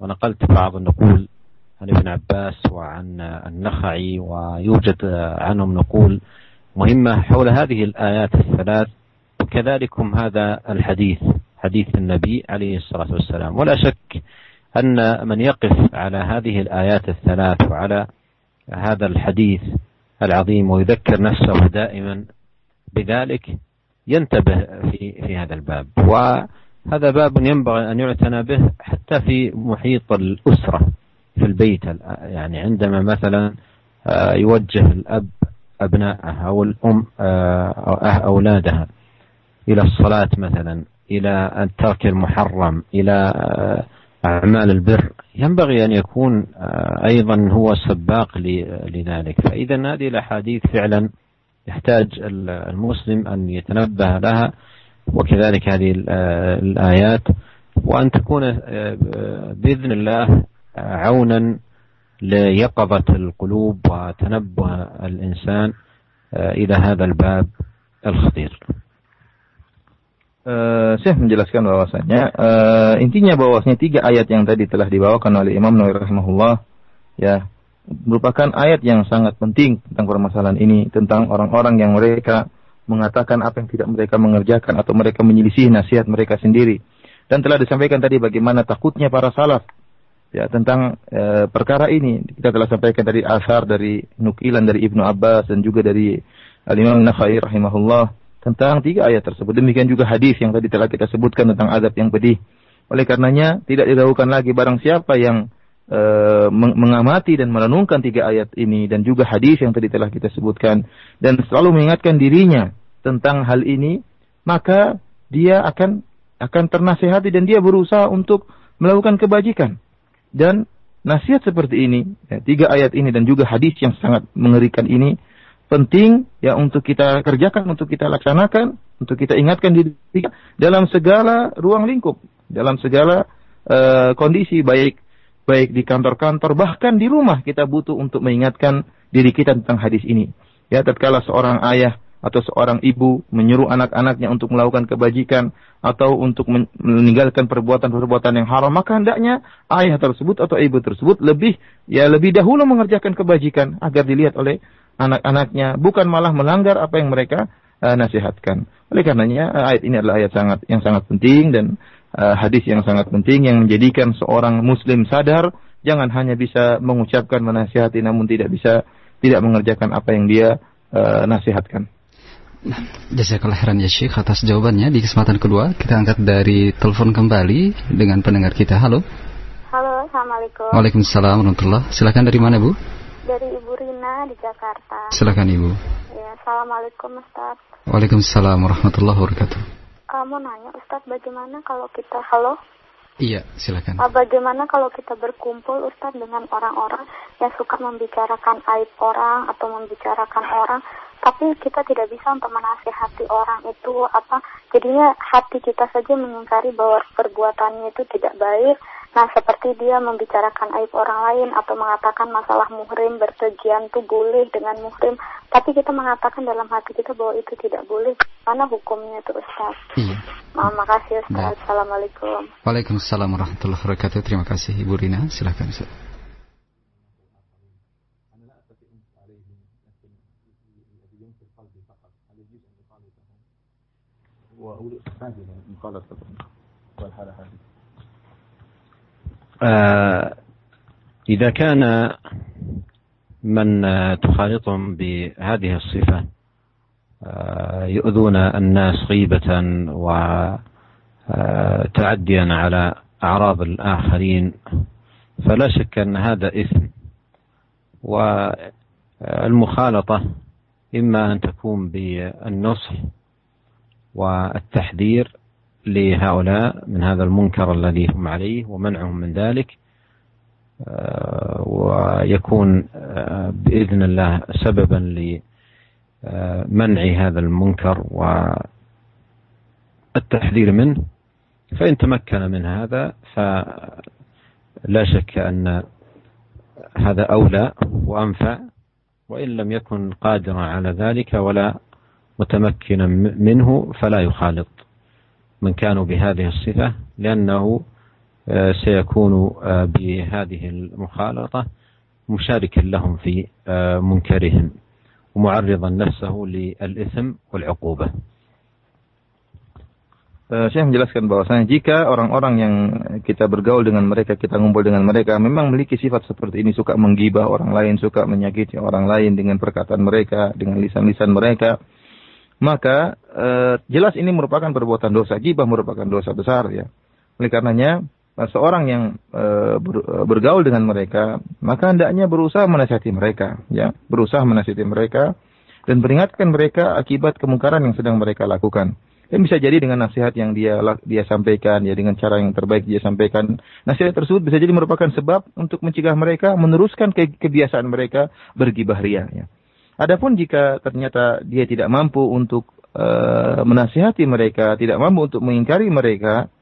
ونقلت 0.00 0.44
بعض 0.44 0.76
النقول 0.76 1.28
عن 1.80 1.90
ابن 1.90 2.08
عباس 2.08 2.54
وعن 2.70 3.20
النخعي 3.20 4.18
ويوجد 4.18 5.04
عنهم 5.38 5.74
نقول 5.74 6.20
مهمة 6.76 7.20
حول 7.20 7.48
هذه 7.48 7.84
الآيات 7.84 8.34
الثلاث 8.34 8.88
وكذلكم 9.42 10.14
هذا 10.14 10.60
الحديث 10.68 11.18
حديث 11.58 11.86
النبي 11.94 12.44
عليه 12.48 12.76
الصلاة 12.76 13.12
والسلام. 13.12 13.56
ولا 13.56 13.74
شك 13.76 14.22
أن 14.78 15.28
من 15.28 15.40
يقف 15.40 15.94
على 15.94 16.16
هذه 16.16 16.60
الآيات 16.60 17.08
الثلاث 17.08 17.70
وعلى 17.70 18.06
هذا 18.72 19.06
الحديث 19.06 19.60
العظيم 20.22 20.70
ويذكر 20.70 21.22
نفسه 21.22 21.66
دائما 21.66 22.24
بذلك 22.92 23.58
ينتبه 24.06 24.56
في 24.90 25.12
في 25.26 25.36
هذا 25.36 25.54
الباب. 25.54 25.86
وهذا 25.98 27.10
باب 27.10 27.46
ينبغي 27.46 27.90
أن 27.92 28.00
يعتنى 28.00 28.42
به 28.42 28.70
حتى 28.80 29.20
في 29.20 29.50
محيط 29.54 30.12
الأسرة 30.12 30.80
في 31.38 31.44
البيت 31.44 31.84
يعني 32.22 32.58
عندما 32.58 33.02
مثلا 33.02 33.54
آه، 34.06 34.34
يوجه 34.34 34.86
الأب 34.86 35.28
أبنائه 35.80 36.46
أو 36.46 36.62
الأم 36.62 37.06
آه، 37.20 37.70
أولادها 38.24 38.86
إلى 39.68 39.82
الصلاة 39.82 40.28
مثلا 40.38 40.84
إلى 41.10 41.52
الترك 41.62 42.06
المحرم 42.06 42.82
إلى 42.94 43.32
آه، 43.36 43.84
أعمال 44.26 44.70
البر. 44.70 45.12
ينبغي 45.34 45.84
أن 45.84 45.92
يكون 45.92 46.46
آه، 46.56 47.06
أيضا 47.06 47.48
هو 47.50 47.74
سباق 47.74 48.38
لذلك. 48.88 49.40
فإذا 49.40 49.94
هذه 49.94 50.08
الأحاديث 50.08 50.66
فعلا 50.66 51.10
يحتاج 51.68 52.08
المسلم 52.20 53.28
أن 53.28 53.50
يتنبه 53.50 54.18
لها 54.18 54.52
وكذلك 55.06 55.68
هذه 55.68 56.04
آه، 56.08 56.58
الآيات. 56.58 57.22
وأن 57.84 58.10
تكون 58.10 58.42
آه، 58.44 58.98
بإذن 59.56 59.92
الله 59.92 60.44
عونا 60.76 61.58
ليقظة 62.22 63.04
القلوب 63.16 63.80
وتنبه 63.90 64.82
الإنسان 64.82 65.72
إلى 66.34 66.74
هذا 66.74 67.04
الباب 67.04 67.46
الخطير. 68.06 68.60
Uh, 70.46 70.94
Syekh 71.02 71.18
menjelaskan 71.18 71.66
bahwasanya 71.66 72.22
uh, 72.32 72.94
intinya 73.02 73.34
bahwasanya 73.34 73.76
tiga 73.76 74.00
ayat 74.06 74.30
yang 74.30 74.46
tadi 74.46 74.70
telah 74.70 74.86
dibawakan 74.86 75.42
oleh 75.42 75.58
Imam 75.58 75.74
Nawawi 75.74 75.98
rahimahullah 75.98 76.54
ya 77.18 77.50
merupakan 77.86 78.50
ayat 78.54 78.82
yang 78.82 79.06
sangat 79.06 79.38
penting 79.38 79.82
tentang 79.90 80.06
permasalahan 80.06 80.58
ini 80.58 80.90
tentang 80.90 81.30
orang-orang 81.30 81.78
yang 81.78 81.94
mereka 81.94 82.50
mengatakan 82.86 83.42
apa 83.42 83.62
yang 83.62 83.68
tidak 83.70 83.88
mereka 83.90 84.16
mengerjakan 84.16 84.74
atau 84.78 84.94
mereka 84.94 85.26
menyelisih 85.26 85.70
nasihat 85.70 86.06
mereka 86.06 86.38
sendiri. 86.38 86.82
Dan 87.26 87.42
telah 87.42 87.58
disampaikan 87.58 87.98
tadi 87.98 88.22
bagaimana 88.22 88.62
takutnya 88.62 89.10
para 89.10 89.34
salaf 89.34 89.66
ya 90.30 90.46
tentang 90.46 90.94
e, 91.10 91.50
perkara 91.50 91.90
ini. 91.90 92.22
Kita 92.22 92.54
telah 92.54 92.70
sampaikan 92.70 93.02
tadi 93.02 93.26
asar 93.26 93.66
dari 93.66 93.98
nukilan 94.22 94.62
dari 94.62 94.86
Ibnu 94.86 95.02
Abbas 95.02 95.50
dan 95.50 95.66
juga 95.66 95.82
dari 95.82 96.14
Al 96.66 96.78
Imam 96.78 97.02
Nakhai 97.02 97.42
rahimahullah 97.42 98.25
tentang 98.46 98.78
tiga 98.78 99.10
ayat 99.10 99.26
tersebut. 99.26 99.50
Demikian 99.58 99.90
juga 99.90 100.06
hadis 100.06 100.38
yang 100.38 100.54
tadi 100.54 100.70
telah 100.70 100.86
kita 100.86 101.10
sebutkan 101.10 101.50
tentang 101.50 101.66
azab 101.66 101.90
yang 101.98 102.14
pedih. 102.14 102.38
Oleh 102.86 103.02
karenanya 103.02 103.58
tidak 103.66 103.90
diragukan 103.90 104.30
lagi 104.30 104.54
barang 104.54 104.78
siapa 104.78 105.18
yang 105.18 105.50
e, 105.90 106.00
mengamati 106.54 107.34
dan 107.34 107.50
merenungkan 107.50 107.98
tiga 107.98 108.30
ayat 108.30 108.54
ini 108.54 108.86
dan 108.86 109.02
juga 109.02 109.26
hadis 109.26 109.58
yang 109.58 109.74
tadi 109.74 109.90
telah 109.90 110.14
kita 110.14 110.30
sebutkan 110.30 110.86
dan 111.18 111.42
selalu 111.50 111.74
mengingatkan 111.74 112.22
dirinya 112.22 112.70
tentang 113.02 113.42
hal 113.42 113.66
ini, 113.66 114.06
maka 114.46 115.02
dia 115.26 115.66
akan 115.66 116.06
akan 116.38 116.64
ternasehati 116.70 117.34
dan 117.34 117.50
dia 117.50 117.58
berusaha 117.58 118.06
untuk 118.06 118.46
melakukan 118.78 119.18
kebajikan. 119.18 119.82
Dan 120.30 120.70
nasihat 121.02 121.42
seperti 121.42 121.82
ini, 121.82 122.14
ya, 122.30 122.38
tiga 122.38 122.70
ayat 122.70 122.94
ini 122.94 123.10
dan 123.10 123.26
juga 123.26 123.42
hadis 123.42 123.74
yang 123.82 123.98
sangat 123.98 124.22
mengerikan 124.38 124.86
ini 124.86 125.18
penting 125.66 126.30
ya 126.38 126.54
untuk 126.54 126.86
kita 126.86 127.22
kerjakan, 127.26 127.66
untuk 127.66 127.90
kita 127.90 128.06
laksanakan, 128.06 128.78
untuk 129.02 129.16
kita 129.18 129.34
ingatkan 129.34 129.74
diri 129.74 129.94
kita 130.14 130.30
dalam 130.56 130.86
segala 130.88 131.50
ruang 131.58 131.84
lingkup, 131.90 132.18
dalam 132.46 132.78
segala 132.78 133.26
uh, 133.66 134.14
kondisi 134.14 134.62
baik 134.62 135.02
baik 135.46 135.70
di 135.70 135.86
kantor-kantor 135.86 136.58
bahkan 136.58 136.98
di 136.98 137.06
rumah 137.06 137.42
kita 137.42 137.70
butuh 137.70 137.94
untuk 137.94 138.22
mengingatkan 138.22 138.82
diri 139.14 139.30
kita 139.30 139.54
tentang 139.54 139.78
hadis 139.78 140.02
ini. 140.02 140.34
Ya, 140.66 140.82
tatkala 140.82 141.22
seorang 141.22 141.62
ayah 141.62 142.02
atau 142.26 142.42
seorang 142.42 142.82
ibu 142.82 143.22
menyuruh 143.30 143.70
anak-anaknya 143.70 144.26
untuk 144.26 144.50
melakukan 144.50 144.90
kebajikan 144.90 145.54
atau 145.78 146.18
untuk 146.18 146.50
meninggalkan 146.50 147.46
perbuatan-perbuatan 147.46 148.42
yang 148.42 148.48
haram, 148.50 148.74
maka 148.74 148.98
hendaknya 148.98 149.46
ayah 149.70 149.94
tersebut 150.02 150.42
atau 150.42 150.58
ibu 150.58 150.82
tersebut 150.82 151.22
lebih 151.22 151.54
ya 151.86 152.10
lebih 152.10 152.34
dahulu 152.34 152.66
mengerjakan 152.66 153.14
kebajikan 153.14 153.78
agar 153.78 154.02
dilihat 154.02 154.34
oleh 154.34 154.58
anak-anaknya, 154.96 155.76
bukan 155.76 156.08
malah 156.08 156.32
melanggar 156.32 156.80
apa 156.80 156.96
yang 157.00 157.12
mereka 157.12 157.48
uh, 157.80 157.94
nasihatkan. 157.96 158.68
Oleh 158.92 159.02
karenanya 159.04 159.52
ayat 159.52 159.82
ini 159.84 160.00
adalah 160.00 160.16
ayat 160.20 160.32
sangat 160.32 160.58
yang 160.66 160.80
sangat 160.80 161.04
penting 161.08 161.52
dan 161.52 161.64
uh, 162.16 162.34
hadis 162.36 162.64
yang 162.64 162.82
sangat 162.82 163.08
penting 163.12 163.44
yang 163.48 163.66
menjadikan 163.66 164.16
seorang 164.16 164.64
muslim 164.64 165.04
sadar 165.06 165.52
jangan 165.84 166.10
hanya 166.10 166.34
bisa 166.34 166.82
mengucapkan 166.82 167.42
menasihati 167.44 168.02
namun 168.02 168.26
tidak 168.26 168.50
bisa 168.50 168.82
tidak 169.20 169.40
mengerjakan 169.44 169.92
apa 169.94 170.10
yang 170.16 170.24
dia 170.26 170.58
uh, 170.92 171.24
nasihatkan. 171.28 171.88
Nah, 172.66 172.82
jazakallah 173.14 173.54
khairan 173.54 173.78
ya 173.78 173.86
Syekh 173.86 174.18
atas 174.18 174.42
jawabannya. 174.42 174.90
Di 174.90 174.98
kesempatan 175.04 175.38
kedua 175.38 175.76
kita 175.76 175.94
angkat 176.02 176.18
dari 176.18 176.74
telepon 176.74 177.14
kembali 177.14 177.94
dengan 177.94 178.24
pendengar 178.24 178.56
kita. 178.56 178.80
Halo. 178.80 179.04
Halo, 179.70 180.08
Assalamualaikum. 180.08 180.72
Waalaikumsalam 180.72 181.36
warahmatullah. 181.42 181.92
Silakan 181.92 182.26
dari 182.26 182.40
mana 182.40 182.56
Bu? 182.56 182.74
Dari 183.26 183.50
Ibu 183.58 183.74
Rina 183.74 184.22
di 184.30 184.38
Jakarta. 184.38 185.10
Silakan 185.10 185.50
Ibu. 185.50 185.70
Ya, 186.14 186.38
Assalamualaikum 186.38 187.18
Ustaz. 187.18 187.58
Waalaikumsalam 187.90 188.54
warahmatullahi 188.62 189.18
wabarakatuh. 189.18 189.60
Kamu 190.06 190.38
nanya 190.38 190.70
Ustaz 190.78 191.02
bagaimana 191.10 191.58
kalau 191.66 191.90
kita 191.90 192.22
halo? 192.22 192.54
Iya, 193.18 193.42
silakan. 193.58 193.98
Uh, 193.98 194.06
bagaimana 194.14 194.70
kalau 194.70 194.94
kita 194.94 195.18
berkumpul 195.18 195.90
Ustaz 195.90 196.14
dengan 196.14 196.46
orang-orang 196.54 197.02
yang 197.42 197.50
suka 197.58 197.74
membicarakan 197.82 198.62
aib 198.62 198.90
orang 199.02 199.50
atau 199.50 199.74
membicarakan 199.74 200.46
orang 200.46 200.80
tapi 201.18 201.50
kita 201.58 201.82
tidak 201.82 202.06
bisa 202.06 202.30
untuk 202.30 202.54
menasihati 202.54 203.26
orang 203.26 203.58
itu 203.66 204.06
apa 204.14 204.38
jadinya 204.70 205.10
hati 205.18 205.58
kita 205.58 205.90
saja 205.90 206.14
mengingkari 206.14 206.70
bahwa 206.70 207.02
perbuatannya 207.18 207.90
itu 207.90 208.06
tidak 208.14 208.38
baik 208.38 208.78
nah 209.16 209.24
seperti 209.32 209.72
dia 209.80 209.96
membicarakan 209.96 210.76
aib 210.76 210.92
orang 210.92 211.20
lain 211.32 211.48
atau 211.56 211.72
mengatakan 211.72 212.28
masalah 212.28 212.68
muhrim 212.68 213.16
bertujuan 213.16 213.88
itu 213.88 214.04
boleh 214.04 214.44
dengan 214.52 214.76
muhrim. 214.84 215.16
Tapi 215.48 215.72
kita 215.72 215.88
mengatakan 215.88 216.44
dalam 216.44 216.68
hati 216.68 216.92
kita 216.92 217.16
bahwa 217.16 217.32
itu 217.40 217.56
tidak 217.56 217.88
boleh. 217.88 218.12
Mana 218.44 218.68
hukumnya 218.68 219.24
itu 219.24 219.32
Ustaz? 219.32 219.72
Iya. 219.96 220.20
nah, 220.52 220.68
makasih 220.76 221.24
Ustaz. 221.24 221.32
Nah. 221.32 221.56
Assalamualaikum. 221.56 222.44
Waalaikumsalam 222.60 223.32
warahmatullahi 223.32 223.80
wabarakatuh. 223.80 224.20
Terima 224.20 224.44
kasih 224.44 224.76
Ibu 224.76 224.94
Rina. 225.00 225.32
Silakan 225.32 225.72
Ustaz. 225.72 225.88
آه 237.16 237.56
إذا 241.28 241.50
كان 241.50 242.10
من 243.44 243.82
تخالطهم 244.20 244.96
بهذه 244.96 245.76
الصفة 245.76 246.24
آه 247.26 247.84
يؤذون 247.84 248.36
الناس 248.36 248.96
غيبة 249.10 249.60
وتعديا 251.28 252.54
على 252.54 252.94
أعراض 253.24 253.60
الآخرين 253.60 254.52
فلا 255.46 255.68
شك 255.68 255.98
أن 255.98 256.16
هذا 256.16 256.48
إثم. 256.60 256.86
والمخالطة 259.22 260.24
إما 260.94 261.32
أن 261.32 261.40
تكون 261.40 261.88
بالنصح 261.88 262.92
والتحذير 264.14 265.36
لهؤلاء 265.86 266.84
من 266.86 267.02
هذا 267.02 267.24
المنكر 267.24 267.72
الذي 267.72 268.06
هم 268.14 268.28
عليه 268.28 268.64
ومنعهم 268.64 269.16
من 269.16 269.32
ذلك 269.32 269.78
آه، 270.88 271.62
ويكون 271.66 272.88
آه، 272.94 273.50
بإذن 273.50 274.02
الله 274.02 274.40
سببا 274.64 274.96
لمنع 276.24 277.26
هذا 277.26 277.40
المنكر 277.40 278.04
والتحذير 280.14 280.72
منه. 280.72 281.02
فإن 281.78 281.96
تمكن 281.96 282.40
من 282.40 282.66
هذا 282.66 283.12
فلا 283.34 285.04
شك 285.04 285.38
أن 285.38 285.82
هذا 286.96 287.22
أولى 287.22 287.72
وأنفع 287.86 288.58
وإن 289.28 289.48
لم 289.48 289.72
يكن 289.72 290.10
قادرا 290.12 290.60
على 290.60 290.90
ذلك 290.90 291.34
ولا 291.34 291.74
متمكنا 292.38 293.06
منه 293.38 293.92
فلا 294.00 294.20
يخالط. 294.20 294.75
من 295.61 295.73
كانوا 295.73 296.05
بهذه 296.05 296.47
الصفة 296.47 296.93
لأنه 297.17 297.81
سيكون 298.85 299.33
بهذه 299.85 300.69
المخالطة 300.69 301.65
مشاركا 302.29 302.81
لهم 302.81 303.17
في 303.17 303.47
منكرهم 304.01 304.71
ومعرضا 305.35 305.89
نفسه 305.89 306.43
للإثم 306.47 307.27
والعقوبة 307.53 308.07
Saya 310.51 310.83
menjelaskan 310.83 311.31
bahwasanya 311.31 311.63
jika 311.63 312.11
orang-orang 312.11 312.53
yang 312.59 312.73
kita 313.23 313.47
bergaul 313.47 313.87
dengan 313.87 314.03
mereka, 314.03 314.35
kita 314.35 314.59
ngumpul 314.59 314.83
dengan 314.83 315.07
mereka, 315.07 315.39
memang 315.39 315.71
memiliki 315.71 315.95
sifat 315.95 316.27
seperti 316.27 316.59
ini, 316.59 316.75
suka 316.75 316.99
menggibah 316.99 317.47
orang 317.47 317.71
lain, 317.71 317.95
suka 317.95 318.27
menyakiti 318.27 318.75
orang 318.75 319.07
lain 319.07 319.39
dengan 319.39 319.55
perkataan 319.55 320.03
mereka, 320.03 320.51
dengan 320.51 320.83
lisan-lisan 320.83 321.31
mereka, 321.31 321.79
maka 322.62 323.20
e, 323.32 323.48
jelas 323.92 324.16
ini 324.16 324.32
merupakan 324.32 324.72
perbuatan 324.72 325.12
dosa. 325.12 325.36
Gibah 325.36 325.68
merupakan 325.68 326.06
dosa 326.08 326.32
besar 326.32 326.68
ya. 326.72 326.88
Oleh 327.36 327.50
karenanya 327.52 328.04
seorang 328.36 328.84
yang 328.88 329.02
e, 329.32 329.44
ber, 329.80 330.24
bergaul 330.28 330.64
dengan 330.64 330.84
mereka, 330.84 331.40
maka 331.60 331.92
hendaknya 331.92 332.28
berusaha 332.28 332.68
menasihati 332.68 333.12
mereka, 333.12 333.60
ya, 333.72 333.92
berusaha 334.08 334.44
menasihati 334.44 334.84
mereka 334.84 335.36
dan 335.88 336.02
peringatkan 336.04 336.52
mereka 336.52 336.98
akibat 337.00 337.40
kemungkaran 337.40 337.84
yang 337.84 337.94
sedang 337.96 338.20
mereka 338.20 338.44
lakukan. 338.44 338.96
Dan 339.26 339.42
bisa 339.42 339.58
jadi 339.58 339.82
dengan 339.82 340.06
nasihat 340.06 340.30
yang 340.38 340.54
dia 340.54 340.78
dia 341.02 341.26
sampaikan, 341.26 341.82
ya 341.82 341.98
dengan 341.98 342.14
cara 342.14 342.38
yang 342.38 342.54
terbaik 342.54 342.86
dia 342.86 343.02
sampaikan, 343.02 343.58
nasihat 343.82 344.14
tersebut 344.14 344.38
bisa 344.38 344.62
jadi 344.62 344.70
merupakan 344.70 345.10
sebab 345.10 345.50
untuk 345.58 345.82
mencegah 345.82 346.14
mereka 346.14 346.54
meneruskan 346.54 347.10
ke, 347.10 347.34
kebiasaan 347.34 347.90
mereka 347.90 348.30
bergibah 348.54 349.02
ria. 349.02 349.26
Ya. 349.34 349.50
Adapun 349.96 350.36
jika 350.36 350.76
ternyata 350.84 351.40
dia 351.40 351.64
tidak 351.64 351.88
mampu 351.88 352.20
untuk 352.20 352.68
uh, 352.92 353.64
menasihati 353.64 354.28
mereka, 354.28 354.76
tidak 354.76 355.00
mampu 355.00 355.32
untuk 355.32 355.40
mengingkari 355.40 355.88
mereka, 355.88 356.52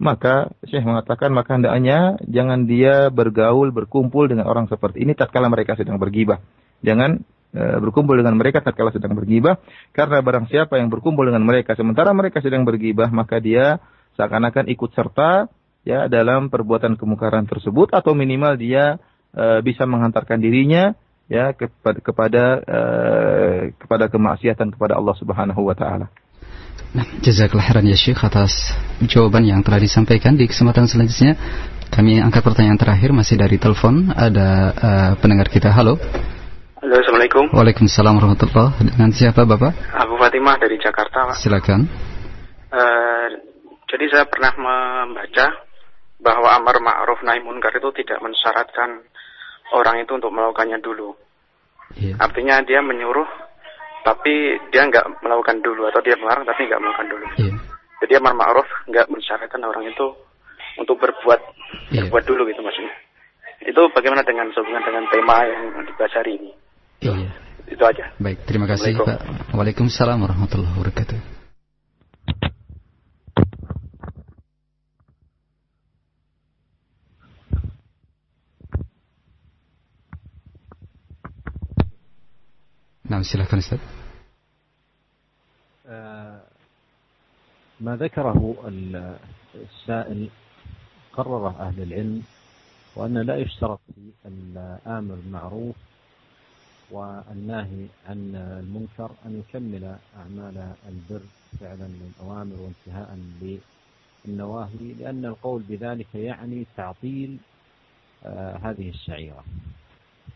maka 0.00 0.56
Syekh 0.64 0.88
mengatakan 0.88 1.28
maka 1.36 1.60
hendaknya 1.60 2.16
jangan 2.24 2.64
dia 2.64 3.12
bergaul, 3.12 3.68
berkumpul 3.76 4.32
dengan 4.32 4.48
orang 4.48 4.72
seperti 4.72 5.04
ini 5.04 5.12
tatkala 5.12 5.52
mereka 5.52 5.76
sedang 5.76 6.00
bergibah. 6.00 6.40
Jangan 6.80 7.20
uh, 7.52 7.76
berkumpul 7.84 8.16
dengan 8.16 8.40
mereka 8.40 8.64
tatkala 8.64 8.88
sedang 8.88 9.12
bergibah, 9.12 9.60
karena 9.92 10.24
barang 10.24 10.48
siapa 10.48 10.80
yang 10.80 10.88
berkumpul 10.88 11.28
dengan 11.28 11.44
mereka 11.44 11.76
sementara 11.76 12.16
mereka 12.16 12.40
sedang 12.40 12.64
bergibah, 12.64 13.12
maka 13.12 13.36
dia 13.36 13.84
seakan-akan 14.16 14.64
ikut 14.72 14.96
serta 14.96 15.52
ya 15.84 16.08
dalam 16.08 16.48
perbuatan 16.48 16.96
kemungkaran 16.96 17.44
tersebut 17.44 17.92
atau 17.92 18.16
minimal 18.16 18.56
dia 18.56 18.96
uh, 19.36 19.60
bisa 19.60 19.84
menghantarkan 19.84 20.40
dirinya 20.40 20.96
ya 21.28 21.52
kepada 21.52 21.98
kepada 22.00 22.42
uh, 22.64 23.60
kepada 23.76 24.04
kemaksiatan 24.08 24.72
kepada 24.74 24.96
Allah 24.96 25.14
Subhanahu 25.20 25.60
wa 25.60 25.76
taala. 25.76 26.08
Nah, 26.96 27.04
jazakallah 27.20 27.68
khairan 27.68 27.84
ya 27.84 28.00
Syekh 28.00 28.24
atas 28.24 28.72
jawaban 29.04 29.44
yang 29.44 29.60
telah 29.60 29.76
disampaikan 29.76 30.40
di 30.40 30.48
kesempatan 30.48 30.88
selanjutnya. 30.88 31.36
Kami 31.92 32.20
angkat 32.20 32.40
pertanyaan 32.44 32.80
terakhir 32.80 33.12
masih 33.12 33.36
dari 33.36 33.60
telepon 33.60 34.08
ada 34.12 34.48
uh, 34.72 35.12
pendengar 35.20 35.52
kita. 35.52 35.68
Halo. 35.68 36.00
Halo, 36.80 36.94
Assalamualaikum. 36.96 37.52
Waalaikumsalam 37.52 38.12
warahmatullahi 38.16 38.92
Dengan 38.92 39.10
siapa 39.12 39.44
Bapak? 39.44 39.72
Abu 39.98 40.14
Fatimah 40.16 40.56
dari 40.56 40.76
Jakarta, 40.80 41.32
Pak. 41.32 41.36
Silakan. 41.40 41.90
Uh, 42.72 43.28
jadi 43.88 44.04
saya 44.12 44.24
pernah 44.28 44.52
membaca 44.56 45.46
bahwa 46.20 46.48
amar 46.60 46.76
ma'ruf 46.80 47.20
nahi 47.24 47.40
munkar 47.40 47.72
itu 47.72 47.88
tidak 48.04 48.20
mensyaratkan 48.20 49.04
orang 49.74 50.02
itu 50.02 50.12
untuk 50.16 50.32
melakukannya 50.32 50.78
dulu. 50.80 51.16
Yeah. 51.96 52.16
Artinya 52.20 52.60
dia 52.64 52.84
menyuruh 52.84 53.28
tapi 54.04 54.56
dia 54.72 54.88
nggak 54.88 55.20
melakukan 55.20 55.60
dulu 55.60 55.88
atau 55.88 56.00
dia 56.00 56.16
melarang 56.16 56.44
tapi 56.48 56.68
nggak 56.68 56.80
melakukan 56.80 57.08
dulu. 57.08 57.26
Yeah. 57.40 57.56
Jadi 57.98 58.12
amar 58.22 58.34
ma'ruf 58.38 58.68
nggak 58.88 59.10
mensyaratkan 59.10 59.60
orang 59.64 59.84
itu 59.88 60.06
untuk 60.78 60.96
berbuat 61.02 61.40
yeah. 61.92 62.06
berbuat 62.06 62.24
dulu 62.24 62.48
gitu 62.48 62.60
maksudnya. 62.62 62.94
Itu 63.58 63.90
bagaimana 63.90 64.22
dengan 64.22 64.48
sehubungan 64.54 64.84
dengan 64.86 65.04
tema 65.10 65.42
yang 65.44 65.82
dibahas 65.82 66.14
hari 66.14 66.38
ini? 66.38 66.50
Iya. 67.02 67.30
Itu 67.68 67.84
aja. 67.84 68.16
Baik, 68.16 68.48
terima 68.48 68.64
kasih 68.64 68.96
Pak. 68.96 69.52
Waalaikumsalam 69.52 70.24
warahmatullahi 70.24 70.72
wabarakatuh. 70.72 71.37
Nah, 83.08 83.24
silakan 83.24 83.64
Ustaz. 83.64 83.80
ما 87.80 87.96
ذكره 87.96 88.54
السائل 89.54 90.28
قرره 91.12 91.54
أهل 91.60 91.82
العلم 91.82 92.22
وأن 92.96 93.18
لا 93.18 93.36
يشترط 93.36 93.80
في 93.94 94.28
الآمر 94.28 95.14
بالمعروف 95.14 95.76
والناهي 96.90 97.86
عن 98.08 98.34
المنكر 98.34 99.10
أن 99.26 99.32
يكمل 99.40 99.96
أعمال 100.16 100.74
البر 100.88 101.24
فعلا 101.60 101.88
للأوامر 101.88 102.56
وانتهاء 102.60 103.18
للنواهي 104.26 104.92
لأن 104.98 105.24
القول 105.24 105.62
بذلك 105.62 106.14
يعني 106.14 106.66
تعطيل 106.76 107.38
آه، 108.24 108.56
هذه 108.56 108.90
الشعيرة 108.90 109.44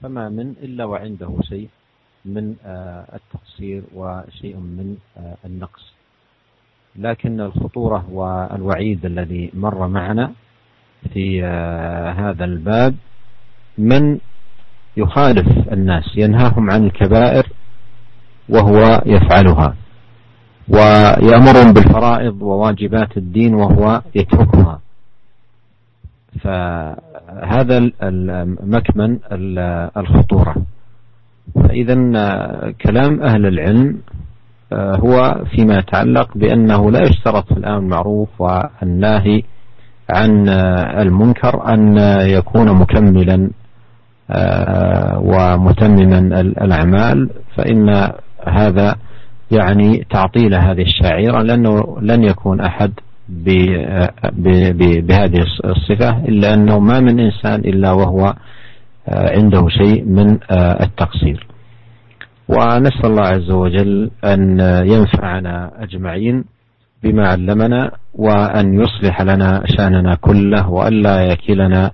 فما 0.00 0.28
من 0.28 0.54
إلا 0.62 0.84
وعنده 0.84 1.38
شيء 1.42 1.68
من 2.24 2.54
آه، 2.64 3.04
التقصير 3.14 3.82
وشيء 3.94 4.56
من 4.56 4.96
آه، 5.16 5.36
النقص. 5.44 5.92
لكن 6.96 7.40
الخطورة 7.40 8.06
والوعيد 8.10 9.04
الذي 9.06 9.50
مر 9.54 9.88
معنا 9.88 10.32
في 11.12 11.44
هذا 12.18 12.44
الباب 12.44 12.94
من 13.78 14.18
يخالف 14.96 15.72
الناس 15.72 16.04
ينهاهم 16.16 16.70
عن 16.70 16.84
الكبائر 16.84 17.48
وهو 18.48 19.02
يفعلها 19.06 19.76
ويأمرهم 20.68 21.72
بالفرائض 21.72 22.42
وواجبات 22.42 23.16
الدين 23.16 23.54
وهو 23.54 24.02
يتركها. 24.14 24.80
فهذا 26.40 27.90
مكمن 28.60 29.18
الخطورة. 29.96 30.56
فإذا 31.54 31.94
كلام 32.72 33.22
أهل 33.22 33.46
العلم 33.46 33.98
هو 34.72 35.44
فيما 35.56 35.78
يتعلق 35.78 36.28
بأنه 36.34 36.90
لا 36.90 37.02
يشترط 37.02 37.52
في 37.52 37.58
الأمر 37.58 37.78
المعروف 37.78 38.28
والناهي 38.40 39.42
عن 40.10 40.48
المنكر 40.98 41.74
أن 41.74 41.96
يكون 42.20 42.72
مكملا 42.78 43.50
آه، 44.30 45.18
ومتمما 45.18 46.40
الأعمال 46.40 47.30
فإن 47.56 48.10
هذا 48.48 48.96
يعني 49.50 50.06
تعطيل 50.10 50.54
هذه 50.54 50.82
الشعيرة 50.82 51.42
لأنه 51.42 51.96
لن 52.00 52.24
يكون 52.24 52.60
أحد 52.60 52.92
بهذه 54.28 55.44
الصفة 55.64 56.18
إلا 56.18 56.54
أنه 56.54 56.78
ما 56.78 57.00
من 57.00 57.20
إنسان 57.20 57.60
إلا 57.60 57.92
وهو 57.92 58.26
آه، 58.26 58.34
عنده 59.08 59.68
شيء 59.68 60.04
من 60.04 60.38
آه، 60.50 60.82
التقصير. 60.84 61.46
ونسأل 62.48 63.06
الله 63.06 63.26
عز 63.26 63.50
وجل 63.50 64.10
أن 64.24 64.60
ينفعنا 64.86 65.70
أجمعين 65.82 66.44
بما 67.02 67.28
علمنا 67.28 67.90
وأن 68.14 68.74
يصلح 68.74 69.22
لنا 69.22 69.62
شأننا 69.66 70.14
كله 70.14 70.70
وأن 70.70 70.92
لا 71.02 71.20
يكلنا 71.20 71.90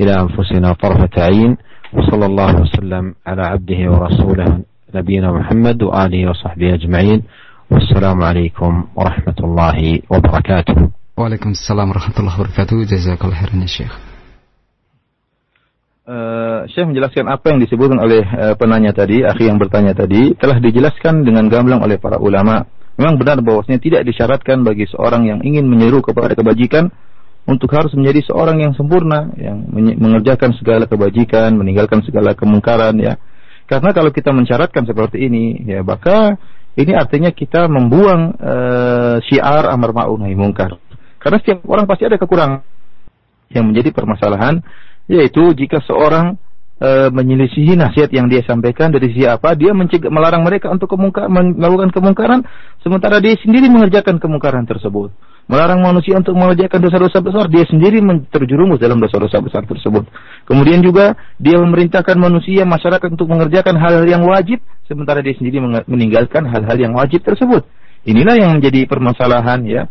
إلى 0.00 0.14
أنفسنا 0.20 0.72
طرفة 0.72 1.22
عين. 1.22 1.56
وصلى 1.92 2.26
الله 2.26 2.60
وسلم 2.60 3.14
على 3.26 3.42
عبده 3.42 3.90
ورسوله 3.90 4.62
نبينا 4.94 5.32
محمد 5.32 5.82
وآله 5.82 6.30
وصحبه 6.30 6.74
أجمعين. 6.74 7.22
والسلام 7.70 8.22
عليكم 8.22 8.84
ورحمة 8.96 9.38
الله 9.40 9.98
وبركاته. 10.10 10.90
وعليكم 11.16 11.50
السلام 11.50 11.90
ورحمة 11.90 12.14
الله 12.20 12.40
وبركاته. 12.40 12.76
جزاك 12.82 13.24
الله 13.24 13.34
خيرا 13.34 13.62
يا 13.62 13.66
شيخ. 13.66 14.15
Uh, 16.06 16.70
Syekh 16.70 16.86
menjelaskan 16.86 17.26
apa 17.26 17.50
yang 17.50 17.58
disebutkan 17.58 17.98
oleh 17.98 18.22
uh, 18.22 18.54
penanya 18.54 18.94
tadi, 18.94 19.26
akhi 19.26 19.50
yang 19.50 19.58
bertanya 19.58 19.90
tadi, 19.90 20.38
telah 20.38 20.62
dijelaskan 20.62 21.26
dengan 21.26 21.50
gamblang 21.50 21.82
oleh 21.82 21.98
para 21.98 22.14
ulama. 22.22 22.62
Memang 22.94 23.18
benar 23.18 23.42
bahwasanya 23.42 23.82
tidak 23.82 24.06
disyaratkan 24.06 24.62
bagi 24.62 24.86
seorang 24.86 25.26
yang 25.26 25.42
ingin 25.42 25.66
menyeru 25.66 26.06
kepada 26.06 26.38
kebajikan 26.38 26.94
untuk 27.42 27.74
harus 27.74 27.90
menjadi 27.98 28.22
seorang 28.22 28.62
yang 28.62 28.78
sempurna, 28.78 29.34
yang 29.34 29.66
mengerjakan 29.74 30.54
segala 30.54 30.86
kebajikan, 30.86 31.58
meninggalkan 31.58 32.06
segala 32.06 32.38
kemungkaran 32.38 32.94
ya. 33.02 33.18
Karena 33.66 33.90
kalau 33.90 34.14
kita 34.14 34.30
mensyaratkan 34.30 34.86
seperti 34.86 35.26
ini, 35.26 35.58
ya 35.66 35.82
maka 35.82 36.38
ini 36.78 36.94
artinya 36.94 37.34
kita 37.34 37.66
membuang 37.66 38.30
uh, 38.38 39.18
syiar 39.26 39.74
amar 39.74 39.90
ma'ruf 39.90 40.22
nahi 40.22 40.38
mungkar. 40.38 40.78
Karena 41.18 41.42
setiap 41.42 41.66
orang 41.66 41.90
pasti 41.90 42.06
ada 42.06 42.14
kekurangan. 42.14 42.62
Yang 43.50 43.64
menjadi 43.74 43.90
permasalahan 43.90 44.62
yaitu 45.06 45.54
jika 45.54 45.82
seorang 45.86 46.38
e, 46.78 47.10
menyelisihi 47.10 47.78
nasihat 47.78 48.10
yang 48.10 48.26
dia 48.26 48.42
sampaikan 48.46 48.90
dari 48.90 49.10
siapa, 49.14 49.54
dia 49.58 49.74
mencegah 49.74 50.10
melarang 50.10 50.42
mereka 50.42 50.70
untuk 50.70 50.90
kemungkar, 50.92 51.26
melakukan 51.30 51.90
kemungkaran, 51.90 52.40
sementara 52.82 53.22
dia 53.22 53.34
sendiri 53.40 53.70
mengerjakan 53.70 54.18
kemungkaran 54.22 54.66
tersebut 54.66 55.14
melarang 55.46 55.78
manusia 55.78 56.18
untuk 56.18 56.34
mengerjakan 56.34 56.82
dosa-dosa 56.82 57.22
besar, 57.22 57.46
dia 57.46 57.62
sendiri 57.70 58.02
terjerumus 58.34 58.82
dalam 58.82 58.98
dosa-dosa 58.98 59.38
besar 59.38 59.62
tersebut. 59.62 60.02
Kemudian 60.42 60.82
juga 60.82 61.14
dia 61.38 61.58
memerintahkan 61.62 62.18
manusia, 62.18 62.66
masyarakat 62.66 63.14
untuk 63.14 63.30
mengerjakan 63.30 63.78
hal-hal 63.78 64.06
yang 64.06 64.22
wajib, 64.26 64.58
sementara 64.90 65.22
dia 65.22 65.38
sendiri 65.38 65.62
meninggalkan 65.86 66.50
hal-hal 66.50 66.76
yang 66.78 66.92
wajib 66.98 67.22
tersebut. 67.22 67.62
Inilah 68.06 68.34
yang 68.38 68.50
menjadi 68.58 68.86
permasalahan 68.90 69.62
ya. 69.66 69.82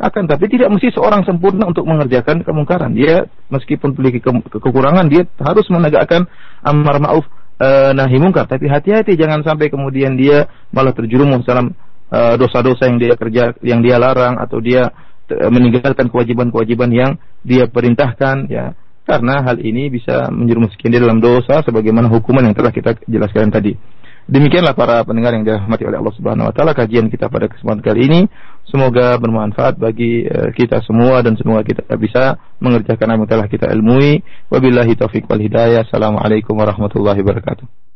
Akan 0.00 0.24
tapi 0.24 0.48
tidak 0.48 0.72
mesti 0.72 0.88
seorang 0.94 1.26
sempurna 1.28 1.68
untuk 1.68 1.84
mengerjakan 1.84 2.40
kemungkaran. 2.46 2.96
Dia 2.96 3.28
meskipun 3.52 3.92
memiliki 3.92 4.24
ke 4.24 4.32
kekurangan, 4.56 5.08
dia 5.12 5.28
harus 5.36 5.68
menegakkan 5.68 6.24
amar 6.64 6.96
ma'ruf 6.96 7.28
e, 7.60 7.92
nahi 7.92 8.16
mungkar. 8.16 8.48
Tapi 8.48 8.72
hati-hati 8.72 9.20
jangan 9.20 9.44
sampai 9.44 9.68
kemudian 9.68 10.16
dia 10.16 10.48
malah 10.72 10.96
terjerumus 10.96 11.44
dalam 11.44 11.76
Eh, 12.12 12.36
dosa-dosa 12.36 12.92
yang 12.92 13.00
dia 13.00 13.16
kerja 13.16 13.56
yang 13.64 13.80
dia 13.80 13.96
larang 13.96 14.36
atau 14.36 14.60
dia 14.60 14.92
meninggalkan 15.32 16.12
kewajiban-kewajiban 16.12 16.92
yang 16.92 17.10
dia 17.40 17.64
perintahkan 17.64 18.52
ya 18.52 18.76
karena 19.08 19.40
hal 19.40 19.56
ini 19.56 19.88
bisa 19.88 20.28
menjerumuskan 20.28 20.92
dia 20.92 21.00
dalam 21.00 21.24
dosa 21.24 21.64
sebagaimana 21.64 22.12
hukuman 22.12 22.44
yang 22.44 22.52
telah 22.52 22.68
kita 22.68 23.00
jelaskan 23.08 23.48
tadi. 23.48 23.80
Demikianlah 24.28 24.76
para 24.76 25.00
pendengar 25.08 25.32
yang 25.32 25.48
dirahmati 25.48 25.88
oleh 25.88 26.04
Allah 26.04 26.12
Subhanahu 26.12 26.52
wa 26.52 26.54
taala 26.54 26.76
kajian 26.76 27.08
kita 27.08 27.32
pada 27.32 27.48
kesempatan 27.48 27.80
kali 27.80 28.04
ini. 28.04 28.20
Semoga 28.70 29.18
bermanfaat 29.20 29.76
bagi 29.76 30.24
uh, 30.24 30.48
kita 30.54 30.80
semua 30.86 31.20
dan 31.20 31.36
semoga 31.36 31.60
kita 31.66 31.82
bisa 31.98 32.40
mengerjakan 32.62 33.14
apa 33.14 33.20
yang 33.20 33.30
telah 33.30 33.46
kita 33.50 33.66
ilmui. 33.74 34.22
Wabillahi 34.48 34.96
taufik 34.96 35.28
wal 35.28 35.42
hidayah. 35.42 35.84
Assalamualaikum 35.84 36.56
warahmatullahi 36.56 37.20
wabarakatuh. 37.20 37.91